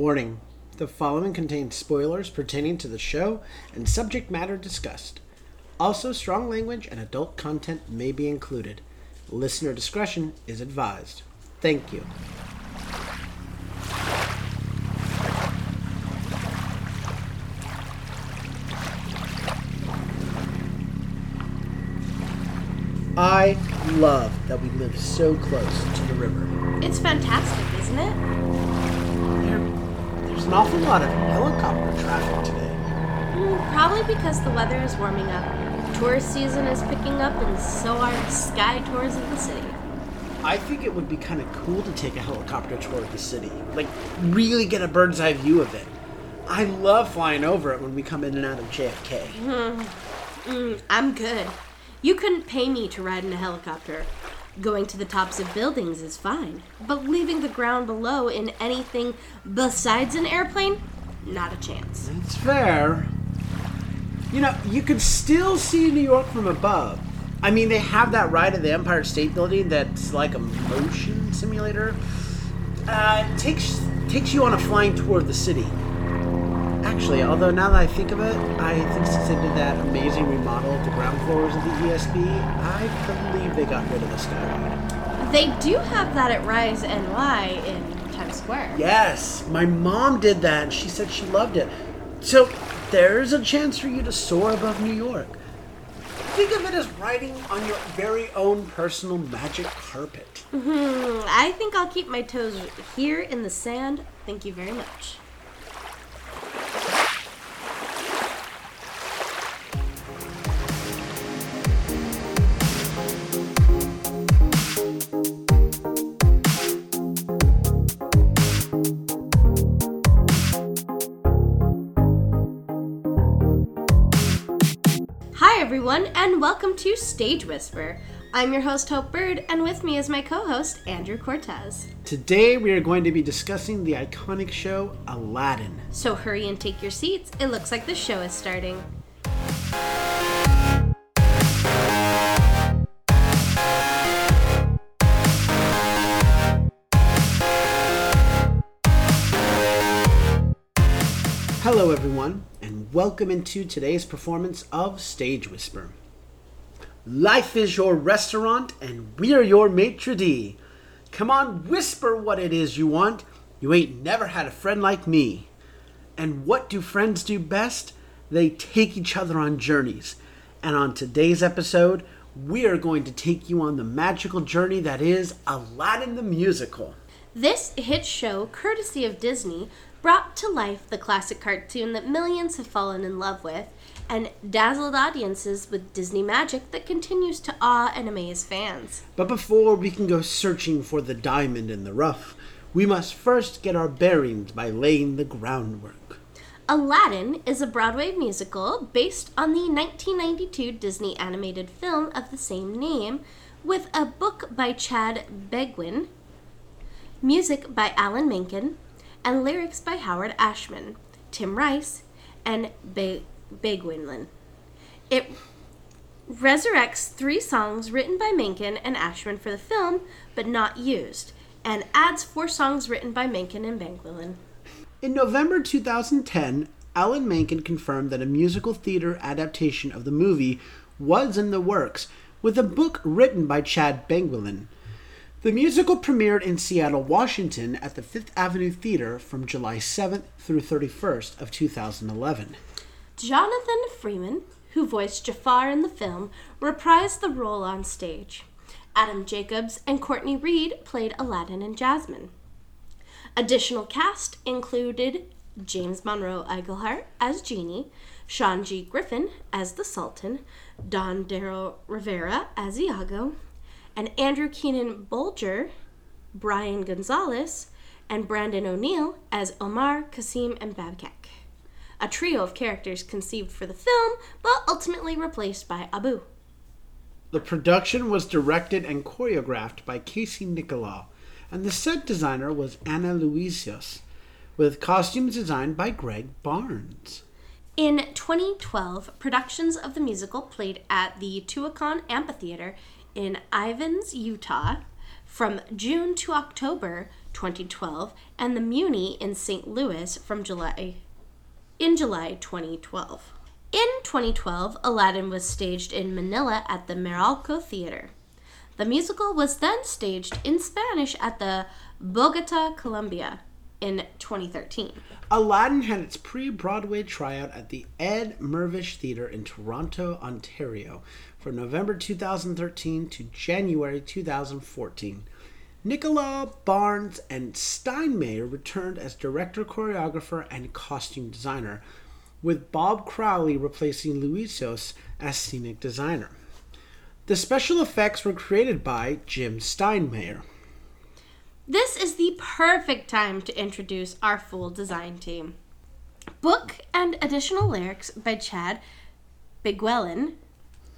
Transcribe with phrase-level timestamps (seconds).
[0.00, 0.40] Warning
[0.78, 3.42] the following contains spoilers pertaining to the show
[3.74, 5.20] and subject matter discussed.
[5.78, 8.80] Also, strong language and adult content may be included.
[9.28, 11.20] Listener discretion is advised.
[11.60, 12.02] Thank you.
[23.18, 23.54] I
[23.98, 26.48] love that we live so close to the river.
[26.82, 28.59] It's fantastic, isn't it?
[30.50, 32.74] An awful lot of helicopter traffic today.
[33.36, 35.94] Mm, probably because the weather is warming up.
[35.94, 39.68] Tourist season is picking up, and so are the sky tours of the city.
[40.42, 43.18] I think it would be kind of cool to take a helicopter tour of the
[43.18, 43.52] city.
[43.74, 43.86] Like,
[44.22, 45.86] really get a bird's eye view of it.
[46.48, 49.20] I love flying over it when we come in and out of JFK.
[50.46, 51.46] Mm, I'm good.
[52.02, 54.04] You couldn't pay me to ride in a helicopter.
[54.60, 59.14] Going to the tops of buildings is fine, but leaving the ground below in anything
[59.54, 60.82] besides an airplane?
[61.24, 62.10] Not a chance.
[62.12, 63.06] That's fair.
[64.32, 67.00] You know, you could still see New York from above.
[67.42, 71.32] I mean, they have that ride at the Empire State Building that's like a motion
[71.32, 71.94] simulator.
[72.86, 75.66] Uh, it takes takes you on a flying tour of the city.
[76.84, 80.28] Actually, although now that I think of it, I think since they did that amazing
[80.28, 84.16] remodel of the ground floors of the ESB, I believe they got rid of the
[84.16, 85.32] Skyride.
[85.32, 88.74] They do have that at Rise NY in Times Square.
[88.78, 91.68] Yes, my mom did that and she said she loved it.
[92.20, 92.50] So
[92.90, 95.28] there's a chance for you to soar above New York.
[96.34, 100.44] Think of it as riding on your very own personal magic carpet.
[100.50, 102.60] Hmm, I think I'll keep my toes
[102.96, 104.04] here in the sand.
[104.26, 105.16] Thank you very much.
[125.90, 128.00] Everyone, and welcome to Stage Whisper.
[128.32, 131.88] I'm your host, Hope Bird, and with me is my co host, Andrew Cortez.
[132.04, 135.80] Today we are going to be discussing the iconic show Aladdin.
[135.90, 137.32] So hurry and take your seats.
[137.40, 138.80] It looks like the show is starting.
[151.72, 155.90] Hello, everyone, and welcome into today's performance of Stage Whisper.
[157.06, 160.56] Life is your restaurant, and we're your maitre d'.
[161.12, 163.24] Come on, whisper what it is you want.
[163.60, 165.46] You ain't never had a friend like me.
[166.16, 167.92] And what do friends do best?
[168.32, 170.16] They take each other on journeys.
[170.64, 172.02] And on today's episode,
[172.34, 176.96] we are going to take you on the magical journey that is Aladdin the Musical.
[177.32, 179.68] This hit show, courtesy of Disney,
[180.02, 183.66] brought to life the classic cartoon that millions have fallen in love with
[184.08, 189.02] and dazzled audiences with Disney magic that continues to awe and amaze fans.
[189.14, 192.34] But before we can go searching for the diamond in the rough,
[192.72, 196.18] we must first get our bearings by laying the groundwork.
[196.68, 202.78] Aladdin is a Broadway musical based on the 1992 Disney animated film of the same
[202.78, 203.20] name,
[203.64, 206.06] with a book by Chad Beguelin,
[207.20, 208.76] music by Alan Menken,
[209.24, 210.96] and lyrics by Howard Ashman,
[211.30, 212.02] Tim Rice,
[212.44, 213.24] and Be-
[213.62, 214.26] Beguelin.
[215.10, 215.30] It
[216.30, 220.02] resurrects three songs written by Menken and Ashman for the film,
[220.34, 221.32] but not used,
[221.64, 224.34] and adds four songs written by Menken and Beguelin.
[225.02, 230.60] In November 2010, Alan Menken confirmed that a musical theater adaptation of the movie
[230.98, 232.08] was in the works,
[232.42, 234.66] with a book written by Chad Beguelin.
[235.42, 240.60] The musical premiered in Seattle, Washington at the Fifth Avenue Theater from July 7th through
[240.60, 242.56] 31st of 2011.
[243.16, 244.42] Jonathan Freeman,
[244.74, 246.30] who voiced Jafar in the film,
[246.60, 248.44] reprised the role on stage.
[248.94, 252.28] Adam Jacobs and Courtney Reed played Aladdin and Jasmine.
[253.34, 255.24] Additional cast included
[255.64, 257.90] James Monroe Iglehart as Genie,
[258.26, 258.82] Sean G.
[258.82, 260.40] Griffin as the Sultan,
[260.86, 263.32] Don Darryl Rivera as Iago,
[264.00, 265.68] and Andrew Keenan Bolger,
[266.34, 267.66] Brian Gonzales,
[268.08, 271.28] and Brandon O'Neill as Omar, Kasim, and Babkak.
[272.00, 274.12] A trio of characters conceived for the film,
[274.42, 276.22] but ultimately replaced by Abu.
[277.30, 281.04] The production was directed and choreographed by Casey Nicholaw,
[281.50, 284.00] and the set designer was Anna Louizos,
[284.56, 287.24] with costumes designed by Greg Barnes.
[287.76, 292.76] In 2012, productions of the musical played at the Tuacahn Amphitheater
[293.14, 294.76] in Ivins, Utah,
[295.24, 299.66] from June to October 2012, and the Muny in St.
[299.66, 300.96] Louis from July
[301.78, 303.32] in July 2012.
[303.72, 308.10] In 2012, Aladdin was staged in Manila at the Meralco Theater.
[308.76, 311.66] The musical was then staged in Spanish at the
[312.00, 313.40] Bogota, Colombia
[313.80, 314.92] in 2013.
[315.30, 321.02] Aladdin had its pre Broadway tryout at the Ed Mirvish Theatre in Toronto, Ontario,
[321.40, 325.24] from November 2013 to January 2014.
[325.84, 331.80] Nicholaw Barnes and Steinmeyer returned as director, choreographer, and costume designer,
[332.42, 336.28] with Bob Crowley replacing Louizos as scenic designer.
[337.24, 340.42] The special effects were created by Jim Steinmeyer.
[341.66, 345.54] This is the perfect time to introduce our full design team.
[346.42, 348.80] Book and additional lyrics by Chad
[349.64, 350.34] Beguelin,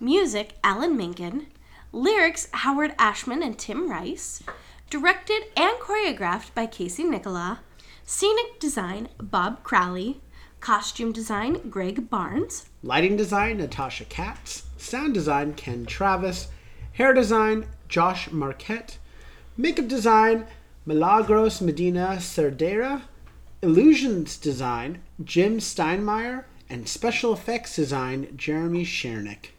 [0.03, 1.47] music Alan Menken,
[1.93, 4.43] lyrics Howard Ashman and Tim Rice,
[4.91, 7.59] directed and choreographed by Casey Nicholaw,
[8.05, 10.21] scenic design Bob Crowley,
[10.59, 16.49] costume design Greg Barnes, lighting design Natasha Katz, sound design Ken Travis,
[16.95, 18.99] hair design Josh Marquette,
[19.57, 20.47] makeup design
[20.85, 23.03] Milagros Medina Cerdeira,
[23.63, 29.51] illusions design Jim Steinmeyer, and special effects design Jeremy Chernick.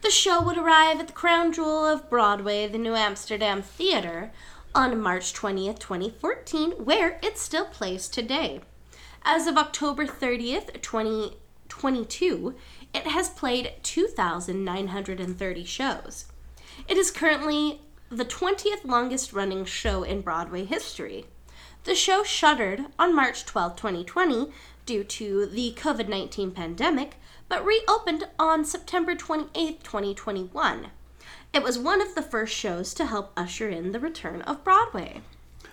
[0.00, 4.30] The show would arrive at the crown jewel of Broadway, the New Amsterdam Theater,
[4.72, 8.60] on March 20th, 2014, where it still plays today.
[9.24, 12.54] As of October 30th, 2022,
[12.94, 16.26] it has played 2,930 shows.
[16.86, 21.26] It is currently the 20th longest running show in Broadway history.
[21.84, 24.52] The show shuttered on March 12, 2020,
[24.86, 27.16] due to the COVID 19 pandemic,
[27.48, 30.88] but reopened on September 28, 2021.
[31.52, 35.22] It was one of the first shows to help usher in the return of Broadway.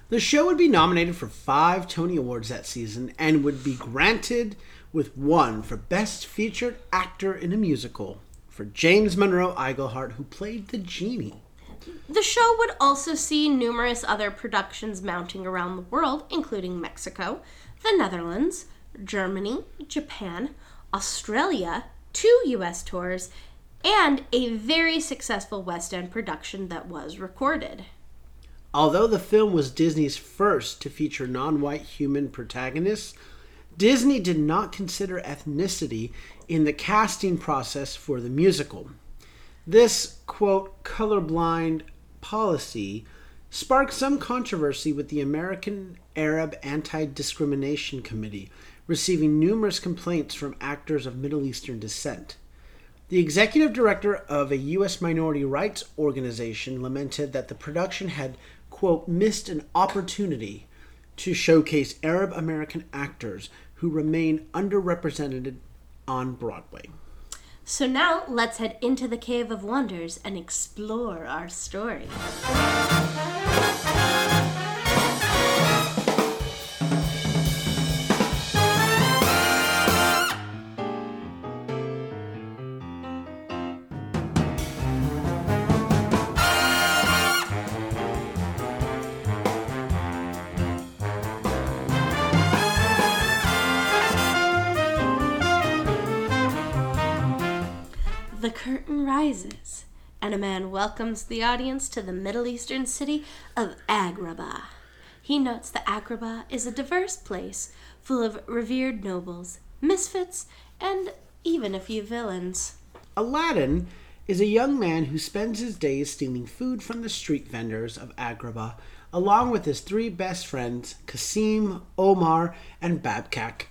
[0.09, 4.55] The show would be nominated for five Tony Awards that season and would be granted
[4.93, 10.69] with one for Best Featured Actor in a Musical for James Monroe Iglehart, who played
[10.69, 11.41] the genie.
[12.07, 17.41] The show would also see numerous other productions mounting around the world, including Mexico,
[17.83, 18.67] the Netherlands,
[19.03, 20.55] Germany, Japan,
[20.95, 21.83] Australia,
[22.13, 23.29] two US tours,
[23.83, 27.83] and a very successful West End production that was recorded.
[28.73, 33.13] Although the film was Disney's first to feature non white human protagonists,
[33.77, 36.13] Disney did not consider ethnicity
[36.47, 38.89] in the casting process for the musical.
[39.67, 41.81] This, quote, colorblind
[42.21, 43.03] policy
[43.49, 48.49] sparked some controversy with the American Arab Anti Discrimination Committee,
[48.87, 52.37] receiving numerous complaints from actors of Middle Eastern descent.
[53.09, 54.99] The executive director of a U.S.
[55.01, 58.37] minority rights organization lamented that the production had,
[58.69, 60.67] quote, missed an opportunity
[61.17, 65.55] to showcase Arab American actors who remain underrepresented
[66.07, 66.89] on Broadway.
[67.63, 72.07] So now let's head into the Cave of Wonders and explore our story.
[99.25, 99.85] Rises,
[100.21, 103.25] and a man welcomes the audience to the Middle Eastern city
[103.57, 104.61] of Agrabah.
[105.19, 110.45] He notes that Agrabah is a diverse place full of revered nobles, misfits,
[110.79, 111.11] and
[111.43, 112.75] even a few villains.
[113.17, 113.87] Aladdin
[114.27, 118.15] is a young man who spends his days stealing food from the street vendors of
[118.17, 118.75] Agrabah,
[119.11, 123.69] along with his three best friends, Kasim, Omar, and Babkak.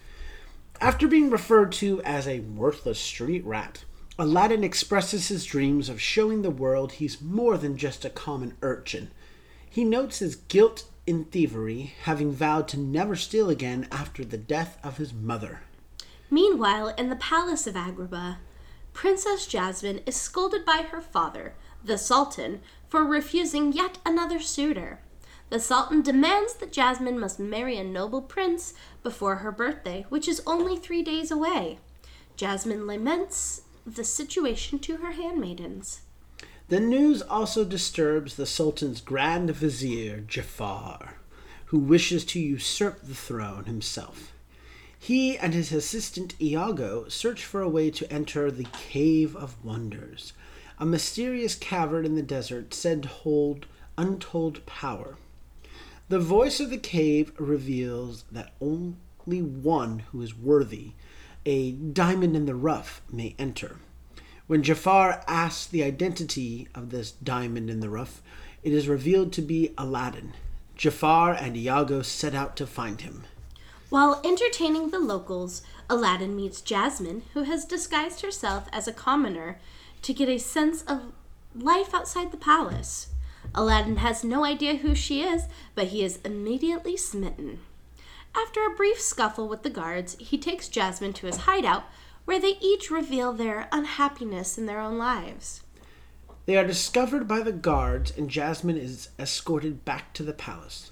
[0.80, 3.84] After being referred to as a worthless street rat,
[4.16, 9.10] Aladdin expresses his dreams of showing the world he's more than just a common urchin.
[9.68, 14.78] He notes his guilt in thievery, having vowed to never steal again after the death
[14.84, 15.62] of his mother.
[16.30, 18.36] Meanwhile, in the palace of Agrabah,
[18.92, 25.00] Princess Jasmine is scolded by her father, the Sultan, for refusing yet another suitor.
[25.50, 30.40] The Sultan demands that Jasmine must marry a noble prince before her birthday, which is
[30.46, 31.80] only three days away.
[32.36, 36.00] Jasmine laments the situation to her handmaidens.
[36.68, 41.16] The news also disturbs the Sultan's Grand Vizier, Jafar,
[41.66, 44.32] who wishes to usurp the throne himself.
[44.98, 50.32] He and his assistant Iago search for a way to enter the Cave of Wonders,
[50.78, 53.66] a mysterious cavern in the desert said to hold
[53.98, 55.16] untold power.
[56.08, 60.92] The voice of the cave reveals that only one who is worthy,
[61.46, 63.76] a diamond in the rough, may enter.
[64.46, 68.22] When Jafar asks the identity of this diamond in the rough,
[68.62, 70.32] it is revealed to be Aladdin.
[70.76, 73.24] Jafar and Iago set out to find him.
[73.90, 79.60] While entertaining the locals, Aladdin meets Jasmine, who has disguised herself as a commoner
[80.02, 81.12] to get a sense of
[81.54, 83.08] life outside the palace.
[83.54, 87.60] Aladdin has no idea who she is, but he is immediately smitten.
[88.36, 91.84] After a brief scuffle with the guards, he takes Jasmine to his hideout,
[92.24, 95.62] where they each reveal their unhappiness in their own lives.
[96.46, 100.90] They are discovered by the guards, and Jasmine is escorted back to the palace.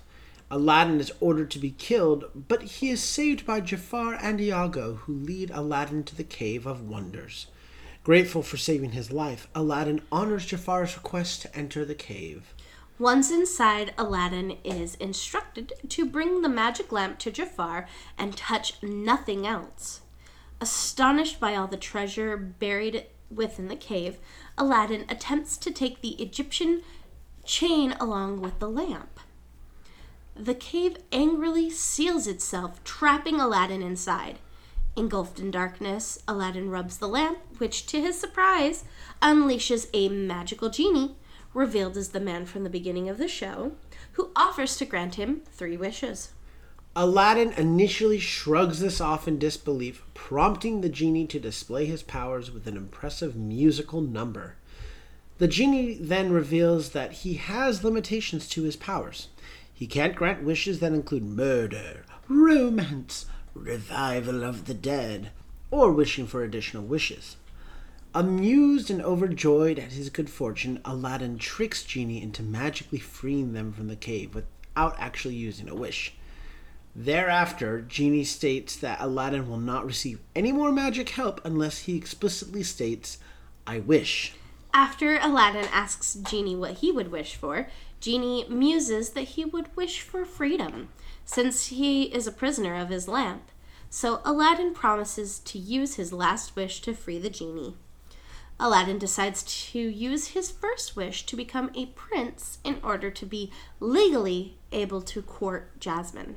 [0.51, 5.15] Aladdin is ordered to be killed, but he is saved by Jafar and Iago, who
[5.15, 7.47] lead Aladdin to the Cave of Wonders.
[8.05, 12.55] Grateful for saving his life, Aladdin honors Jafar's request to enter the cave.
[12.99, 19.47] Once inside, Aladdin is instructed to bring the magic lamp to Jafar and touch nothing
[19.47, 20.03] else.
[20.61, 24.19] Astonished by all the treasure buried within the cave,
[24.57, 26.83] Aladdin attempts to take the Egyptian
[27.45, 29.19] chain along with the lamp.
[30.37, 34.39] The cave angrily seals itself, trapping Aladdin inside.
[34.95, 38.85] Engulfed in darkness, Aladdin rubs the lamp, which, to his surprise,
[39.23, 41.17] unleashes a magical genie,
[41.55, 43.73] revealed as the man from the beginning of the show,
[44.13, 46.33] who offers to grant him three wishes.
[46.95, 52.67] Aladdin initially shrugs this off in disbelief, prompting the genie to display his powers with
[52.67, 54.57] an impressive musical number.
[55.39, 59.29] The genie then reveals that he has limitations to his powers.
[59.73, 65.31] He can't grant wishes that include murder, romance, revival of the dead,
[65.71, 67.37] or wishing for additional wishes.
[68.15, 73.89] Amused and overjoyed at his good fortune, Aladdin tricks Genie into magically freeing them from
[73.89, 76.13] the cave without actually using a wish.
[76.95, 82.63] Thereafter, Genie states that Aladdin will not receive any more magic help unless he explicitly
[82.63, 83.17] states,
[83.67, 84.35] I wish.
[84.75, 90.03] After Aladdin asks Genie what he would wish for, Genie muses that he would wish
[90.03, 90.91] for freedom,
[91.25, 93.51] since he is a prisoner of his lamp.
[93.89, 97.77] So Aladdin promises to use his last wish to free the genie.
[98.61, 103.51] Aladdin decides to use his first wish to become a prince in order to be
[103.81, 106.37] legally able to court Jasmine.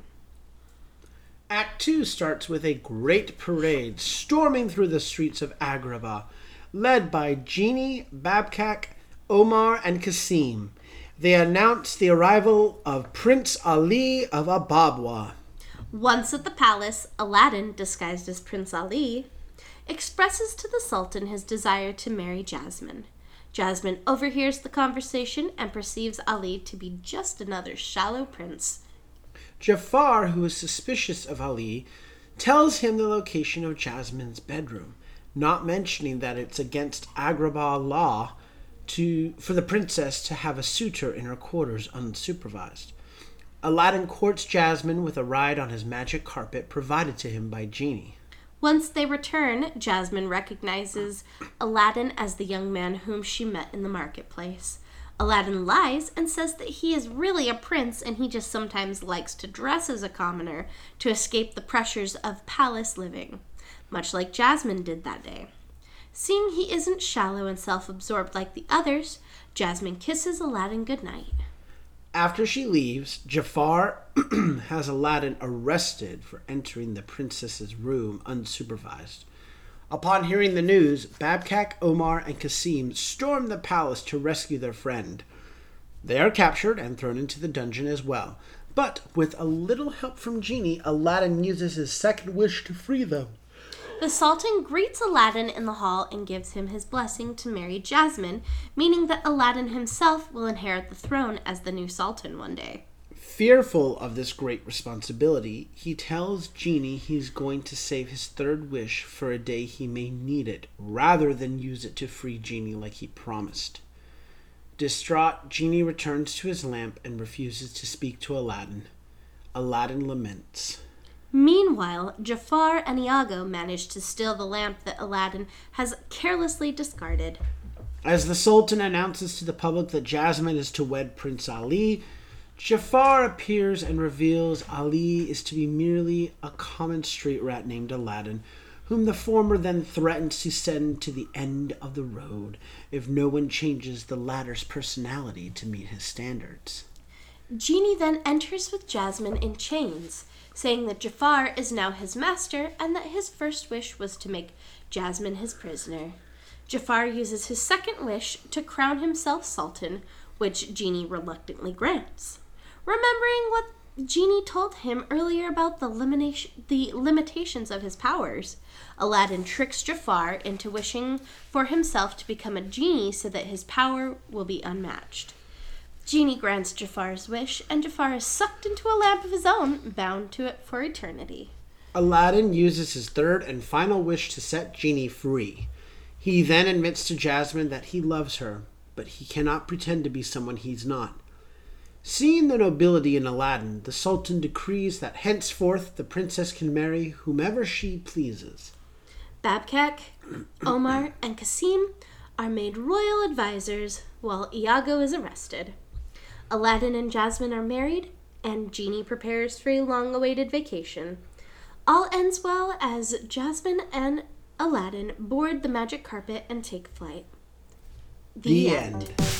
[1.48, 6.24] Act 2 starts with a great parade storming through the streets of Agrabah,
[6.72, 8.86] led by Genie, Babkak,
[9.30, 10.72] Omar, and Kasim
[11.18, 15.32] they announce the arrival of Prince Ali of Ababwa.
[15.90, 19.26] Once at the palace, Aladdin, disguised as Prince Ali,
[19.86, 23.04] expresses to the Sultan his desire to marry Jasmine.
[23.52, 28.80] Jasmine overhears the conversation and perceives Ali to be just another shallow prince.
[29.60, 31.86] Jafar, who is suspicious of Ali,
[32.36, 34.94] tells him the location of Jasmine's bedroom,
[35.34, 38.32] not mentioning that it's against Agrabah law
[38.88, 42.92] to for the princess to have a suitor in her quarters unsupervised.
[43.62, 48.15] Aladdin courts Jasmine with a ride on his magic carpet provided to him by Genie.
[48.60, 51.24] Once they return, Jasmine recognizes
[51.60, 54.78] Aladdin as the young man whom she met in the marketplace.
[55.18, 59.34] Aladdin lies and says that he is really a prince and he just sometimes likes
[59.34, 60.66] to dress as a commoner
[60.98, 63.40] to escape the pressures of palace living,
[63.88, 65.48] much like Jasmine did that day.
[66.12, 69.18] Seeing he isn't shallow and self absorbed like the others,
[69.54, 71.32] Jasmine kisses Aladdin goodnight.
[72.16, 73.98] After she leaves, Jafar
[74.68, 79.26] has Aladdin arrested for entering the princess's room unsupervised.
[79.90, 85.24] Upon hearing the news, Babkak, Omar, and Kasim storm the palace to rescue their friend.
[86.02, 88.38] They are captured and thrown into the dungeon as well.
[88.74, 93.28] But with a little help from Genie, Aladdin uses his second wish to free them.
[93.98, 98.42] The Sultan greets Aladdin in the hall and gives him his blessing to marry Jasmine,
[98.76, 102.84] meaning that Aladdin himself will inherit the throne as the new Sultan one day.
[103.14, 109.02] Fearful of this great responsibility, he tells Genie he's going to save his third wish
[109.02, 112.94] for a day he may need it, rather than use it to free Genie like
[112.94, 113.80] he promised.
[114.76, 118.84] Distraught, Genie returns to his lamp and refuses to speak to Aladdin.
[119.54, 120.82] Aladdin laments.
[121.36, 127.38] Meanwhile, Jafar and Iago manage to steal the lamp that Aladdin has carelessly discarded.
[128.02, 132.02] As the Sultan announces to the public that Jasmine is to wed Prince Ali,
[132.56, 138.42] Jafar appears and reveals Ali is to be merely a common street rat named Aladdin,
[138.86, 142.56] whom the former then threatens to send to the end of the road
[142.90, 146.84] if no one changes the latter's personality to meet his standards.
[147.54, 150.24] Genie then enters with Jasmine in chains,
[150.56, 154.56] saying that Jafar is now his master and that his first wish was to make
[154.88, 156.14] Jasmine his prisoner.
[156.66, 160.00] Jafar uses his second wish to crown himself Sultan,
[160.38, 162.38] which Genie reluctantly grants.
[162.86, 163.66] Remembering what
[164.02, 165.88] Genie told him earlier about the,
[166.68, 168.56] the limitations of his powers,
[168.96, 171.18] Aladdin tricks Jafar into wishing
[171.50, 175.34] for himself to become a genie so that his power will be unmatched.
[176.06, 180.30] Genie grants Jafar's wish, and Jafar is sucked into a lamp of his own, bound
[180.32, 181.50] to it for eternity.
[181.96, 185.66] Aladdin uses his third and final wish to set Genie free.
[186.16, 188.62] He then admits to Jasmine that he loves her,
[188.94, 191.18] but he cannot pretend to be someone he's not.
[192.04, 197.64] Seeing the nobility in Aladdin, the Sultan decrees that henceforth the princess can marry whomever
[197.64, 198.70] she pleases.
[199.42, 199.98] Babkak,
[200.64, 201.94] Omar, and Kasim
[202.38, 205.74] are made royal advisors while Iago is arrested.
[206.50, 208.10] Aladdin and Jasmine are married,
[208.44, 211.18] and Genie prepares for a long awaited vacation.
[211.86, 214.24] All ends well as Jasmine and
[214.58, 217.26] Aladdin board the magic carpet and take flight.
[218.34, 219.14] The, end.
[219.18, 219.35] So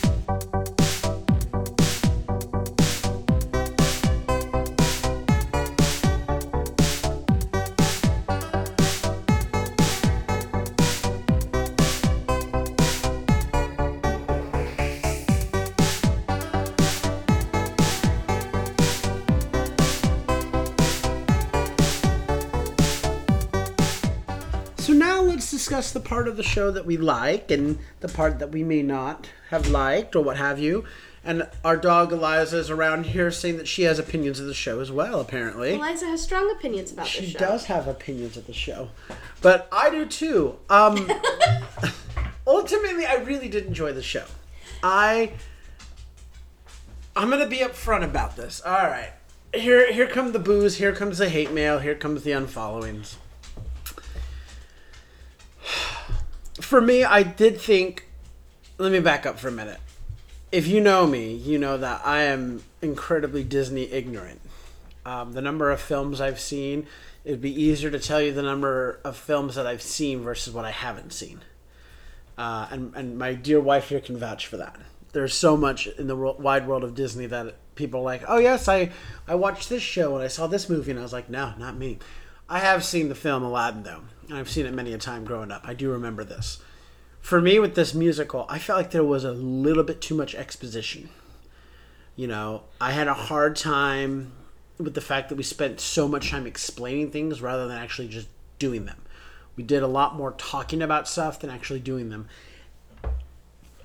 [25.67, 28.83] discuss the part of the show that we like and the part that we may
[28.83, 30.85] not have liked or what have you.
[31.25, 34.79] And our dog Eliza is around here saying that she has opinions of the show
[34.79, 35.75] as well, apparently.
[35.75, 37.33] Eliza has strong opinions about She the show.
[37.33, 38.91] She does have opinions of the show,
[39.43, 40.55] but I do too.
[40.71, 41.11] Um,
[42.47, 44.27] ultimately, I really did enjoy the show.
[44.85, 45.33] I,
[47.17, 48.63] I'm gonna be upfront about this.
[48.65, 49.11] All right,
[49.53, 50.77] here, here come the boos.
[50.77, 51.81] Here comes the hate mail.
[51.81, 53.17] Here comes the unfollowings.
[56.61, 58.09] For me, I did think.
[58.79, 59.81] Let me back up for a minute.
[60.53, 64.41] If you know me, you know that I am incredibly Disney ignorant
[65.07, 66.89] um, the number of films I've seen,
[67.25, 70.65] it'd be easier to tell you the number of films that I've seen versus what
[70.65, 71.43] I haven't seen.
[72.37, 74.77] Uh, and, and my dear wife here can vouch for that.
[75.13, 78.39] There's so much in the world, wide world of Disney that people are like, oh,
[78.39, 78.91] yes, I,
[79.29, 80.91] I watched this show and I saw this movie.
[80.91, 81.99] And I was like, no, not me.
[82.49, 84.03] I have seen the film Aladdin, though.
[84.33, 85.63] I've seen it many a time growing up.
[85.65, 86.61] I do remember this.
[87.21, 90.35] For me, with this musical, I felt like there was a little bit too much
[90.35, 91.09] exposition.
[92.15, 94.33] You know, I had a hard time
[94.79, 98.29] with the fact that we spent so much time explaining things rather than actually just
[98.59, 99.03] doing them.
[99.57, 102.29] We did a lot more talking about stuff than actually doing them.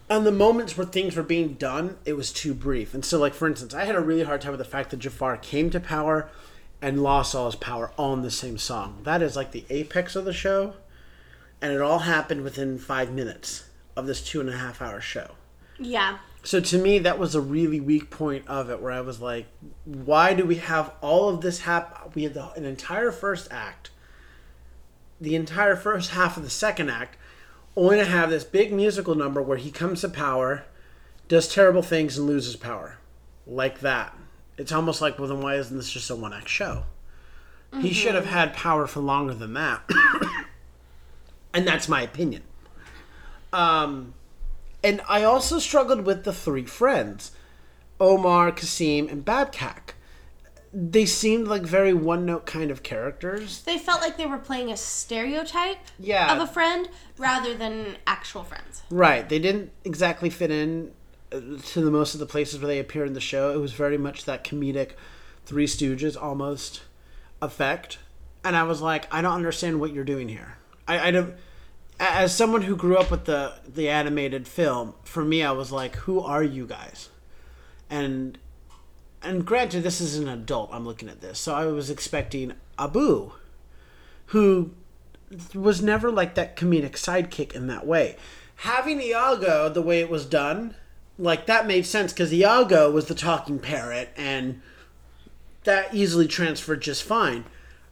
[0.09, 2.93] And the moments where things were being done, it was too brief.
[2.93, 4.99] And so, like, for instance, I had a really hard time with the fact that
[4.99, 6.29] Jafar came to power
[6.81, 9.01] and lost all his power all in the same song.
[9.03, 10.73] That is like the apex of the show.
[11.61, 15.31] And it all happened within five minutes of this two and a half hour show.
[15.77, 16.17] Yeah.
[16.43, 19.45] So to me, that was a really weak point of it, where I was like,
[19.85, 22.11] "Why do we have all of this happen?
[22.15, 23.91] We had the, an entire first act,
[25.19, 27.15] the entire first half of the second act,
[27.75, 30.63] only to have this big musical number where he comes to power,
[31.27, 32.97] does terrible things, and loses power,
[33.45, 34.15] like that.
[34.57, 36.83] It's almost like, well, then why isn't this just a one act show?
[37.79, 39.89] He should have had power for longer than that,
[41.53, 42.43] and that's my opinion.
[43.53, 44.13] Um."
[44.83, 47.31] And I also struggled with the three friends
[47.99, 49.93] Omar, Kasim, and Babkak.
[50.73, 53.61] They seemed like very one note kind of characters.
[53.61, 56.33] They felt like they were playing a stereotype Yeah.
[56.35, 58.81] of a friend rather than actual friends.
[58.89, 59.29] Right.
[59.29, 60.93] They didn't exactly fit in
[61.31, 63.51] to the most of the places where they appear in the show.
[63.51, 64.91] It was very much that comedic
[65.45, 66.81] Three Stooges almost
[67.41, 67.97] effect.
[68.43, 70.57] And I was like, I don't understand what you're doing here.
[70.87, 71.35] I, I don't.
[71.99, 75.95] As someone who grew up with the the animated film, for me, I was like,
[75.97, 77.09] "Who are you guys?"
[77.89, 78.39] And
[79.21, 80.71] and granted, this is an adult.
[80.73, 83.33] I'm looking at this, so I was expecting Abu,
[84.27, 84.71] who
[85.53, 88.15] was never like that comedic sidekick in that way.
[88.57, 90.75] Having Iago the way it was done,
[91.21, 94.61] like that made sense because Iago was the talking parrot, and
[95.63, 97.45] that easily transferred just fine.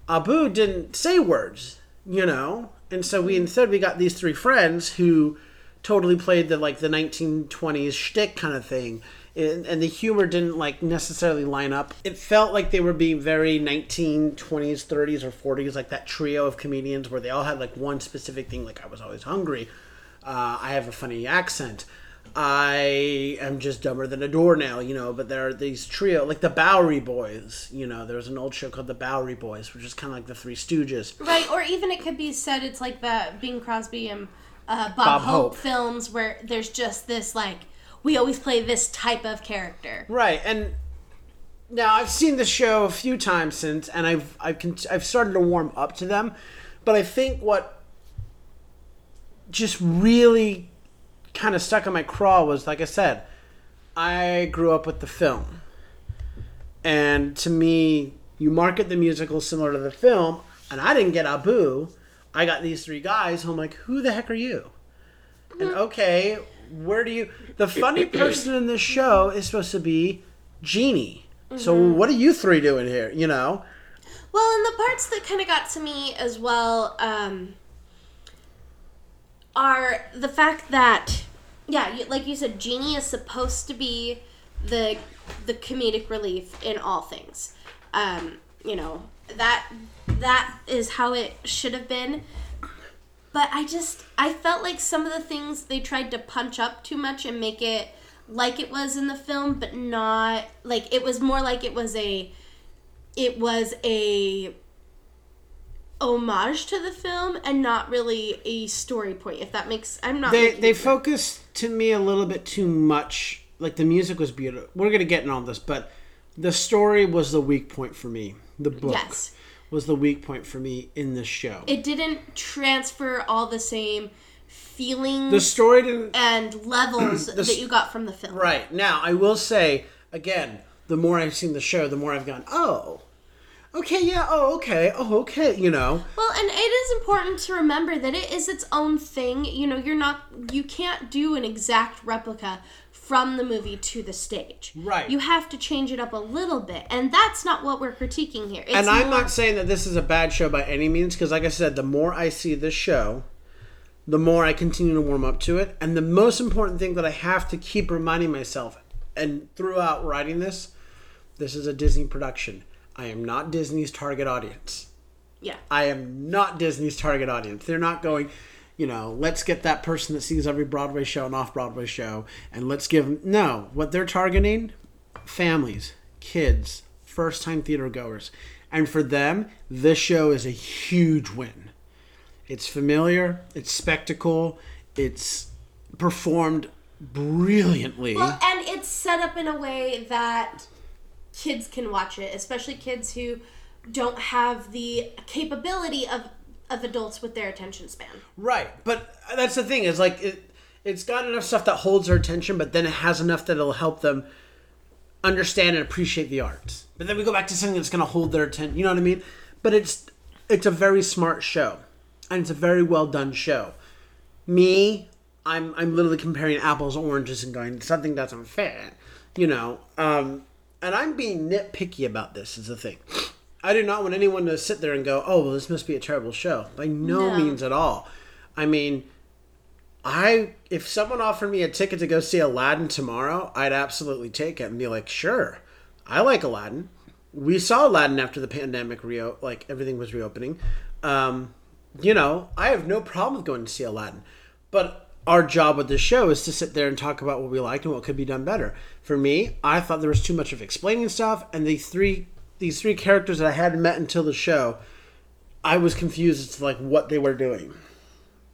[0.07, 4.93] Abu didn't say words, you know, and so we instead we got these three friends
[4.93, 5.37] who
[5.83, 9.01] totally played the like the 1920s shtick kind of thing.
[9.35, 11.93] And, and the humor didn't like necessarily line up.
[12.03, 16.57] It felt like they were being very 1920s, 30s, or 40s, like that trio of
[16.57, 18.65] comedians where they all had like one specific thing.
[18.65, 19.69] Like I was always hungry.
[20.23, 21.85] Uh, I have a funny accent.
[22.35, 25.13] I am just dumber than a doornail, you know.
[25.13, 27.69] But there are these trio, like the Bowery Boys.
[27.71, 30.17] You know, there was an old show called the Bowery Boys, which is kind of
[30.17, 31.19] like the Three Stooges.
[31.19, 34.27] Right, or even it could be said it's like the Bing Crosby and
[34.67, 35.55] uh, Bob, Bob Hope, Hope.
[35.55, 37.57] films where there's just this like
[38.03, 40.05] we always play this type of character.
[40.07, 40.73] Right, and
[41.69, 45.33] now I've seen the show a few times since, and I've I've con- I've started
[45.33, 46.33] to warm up to them,
[46.85, 47.83] but I think what
[49.49, 50.69] just really
[51.39, 53.23] kind of stuck in my craw was like I said,
[53.95, 55.62] I grew up with the film,
[56.84, 61.25] and to me, you market the musical similar to the film, and I didn't get
[61.25, 61.89] Abu.
[62.34, 63.43] I got these three guys.
[63.43, 64.69] who I'm like, who the heck are you?
[65.60, 66.38] And okay,
[66.71, 67.32] where do you?
[67.58, 70.23] The funny person in this show is supposed to be
[70.62, 71.25] Genie.
[71.58, 73.12] So what are you three doing here?
[73.12, 73.63] You know?
[74.32, 77.56] Well, and the parts that kind of got to me as well um,
[79.56, 81.23] are the fact that,
[81.69, 84.19] yeah, you, like you said, Genie is supposed to be
[84.65, 84.97] the
[85.45, 87.53] the comedic relief in all things.
[87.93, 89.03] Um, you know
[89.38, 89.71] that
[90.08, 92.23] that is how it should have been.
[93.32, 96.84] But I just I felt like some of the things they tried to punch up
[96.84, 97.89] too much and make it
[98.27, 101.95] like it was in the film, but not like it was more like it was
[101.95, 102.32] a
[103.15, 104.53] it was a
[106.01, 110.31] homage to the film and not really a story point if that makes i'm not
[110.31, 113.43] They they focused to me a little bit too much.
[113.59, 114.69] Like the music was beautiful.
[114.73, 115.91] We're gonna get in all this, but
[116.38, 118.35] the story was the weak point for me.
[118.57, 119.33] The book Yes.
[119.69, 121.63] was the weak point for me in this show.
[121.67, 124.09] it didn't transfer all the same
[124.47, 128.71] feelings the story didn't and levels that you got from the film Right.
[128.73, 132.43] Now, I will say, again, the more I've seen the show, the more I've gone,
[132.47, 133.01] oh,
[133.73, 136.03] okay, yeah, oh, okay, oh, okay, you know.
[136.17, 139.45] Well, and it is important to remember that it is its own thing.
[139.45, 142.60] You know, you're not, you can't do an exact replica
[142.91, 144.71] from the movie to the stage.
[144.75, 145.10] Right.
[145.10, 148.51] You have to change it up a little bit, and that's not what we're critiquing
[148.51, 148.63] here.
[148.67, 151.15] It's And I'm more- not saying that this is a bad show by any means,
[151.15, 153.23] because, like I said, the more I see this show,
[154.08, 155.75] the more I continue to warm up to it.
[155.79, 158.77] And the most important thing that I have to keep reminding myself,
[159.15, 160.69] and throughout writing this,
[161.38, 162.63] this is a Disney production.
[162.99, 164.88] I am not Disney's target audience.
[165.39, 165.55] Yeah.
[165.71, 167.63] I am not Disney's target audience.
[167.63, 168.29] They're not going,
[168.75, 172.25] you know, let's get that person that sees every Broadway show and off Broadway show
[172.51, 173.19] and let's give them.
[173.23, 174.73] No, what they're targeting
[175.23, 178.31] families, kids, first time theater goers.
[178.69, 181.69] And for them, this show is a huge win.
[182.49, 184.59] It's familiar, it's spectacle,
[184.97, 185.51] it's
[185.97, 186.67] performed
[186.99, 188.17] brilliantly.
[188.17, 190.67] Well, and it's set up in a way that
[191.41, 193.39] kids can watch it, especially kids who
[193.89, 196.30] don't have the capability of
[196.69, 198.10] of adults with their attention span.
[198.38, 200.52] Right, but that's the thing is like it.
[200.84, 203.73] It's got enough stuff that holds their attention, but then it has enough that it'll
[203.73, 204.25] help them
[205.23, 206.84] understand and appreciate the art.
[206.97, 208.78] But then we go back to something that's going to hold their attention.
[208.78, 209.21] You know what I mean?
[209.62, 210.06] But it's
[210.47, 211.80] it's a very smart show,
[212.30, 213.73] and it's a very well done show.
[214.45, 215.10] Me,
[215.45, 218.91] I'm I'm literally comparing apples and oranges and going something that's unfair.
[219.36, 220.43] You know, um,
[220.81, 222.57] and I'm being nitpicky about this.
[222.57, 222.97] Is the thing.
[223.63, 225.95] I do not want anyone to sit there and go, "Oh, well, this must be
[225.95, 227.37] a terrible show." By no, No.
[227.37, 228.07] means at all.
[228.55, 229.03] I mean,
[230.05, 234.61] I if someone offered me a ticket to go see Aladdin tomorrow, I'd absolutely take
[234.61, 235.59] it and be like, "Sure,
[236.07, 236.89] I like Aladdin."
[237.33, 240.59] We saw Aladdin after the pandemic reo like everything was reopening.
[241.03, 241.53] Um,
[242.01, 244.23] you know, I have no problem with going to see Aladdin,
[244.71, 247.59] but our job with this show is to sit there and talk about what we
[247.59, 248.73] liked and what could be done better.
[249.03, 252.25] For me, I thought there was too much of explaining stuff, and these three
[252.57, 254.79] these three characters that I hadn't met until the show,
[255.63, 257.75] I was confused as to like what they were doing.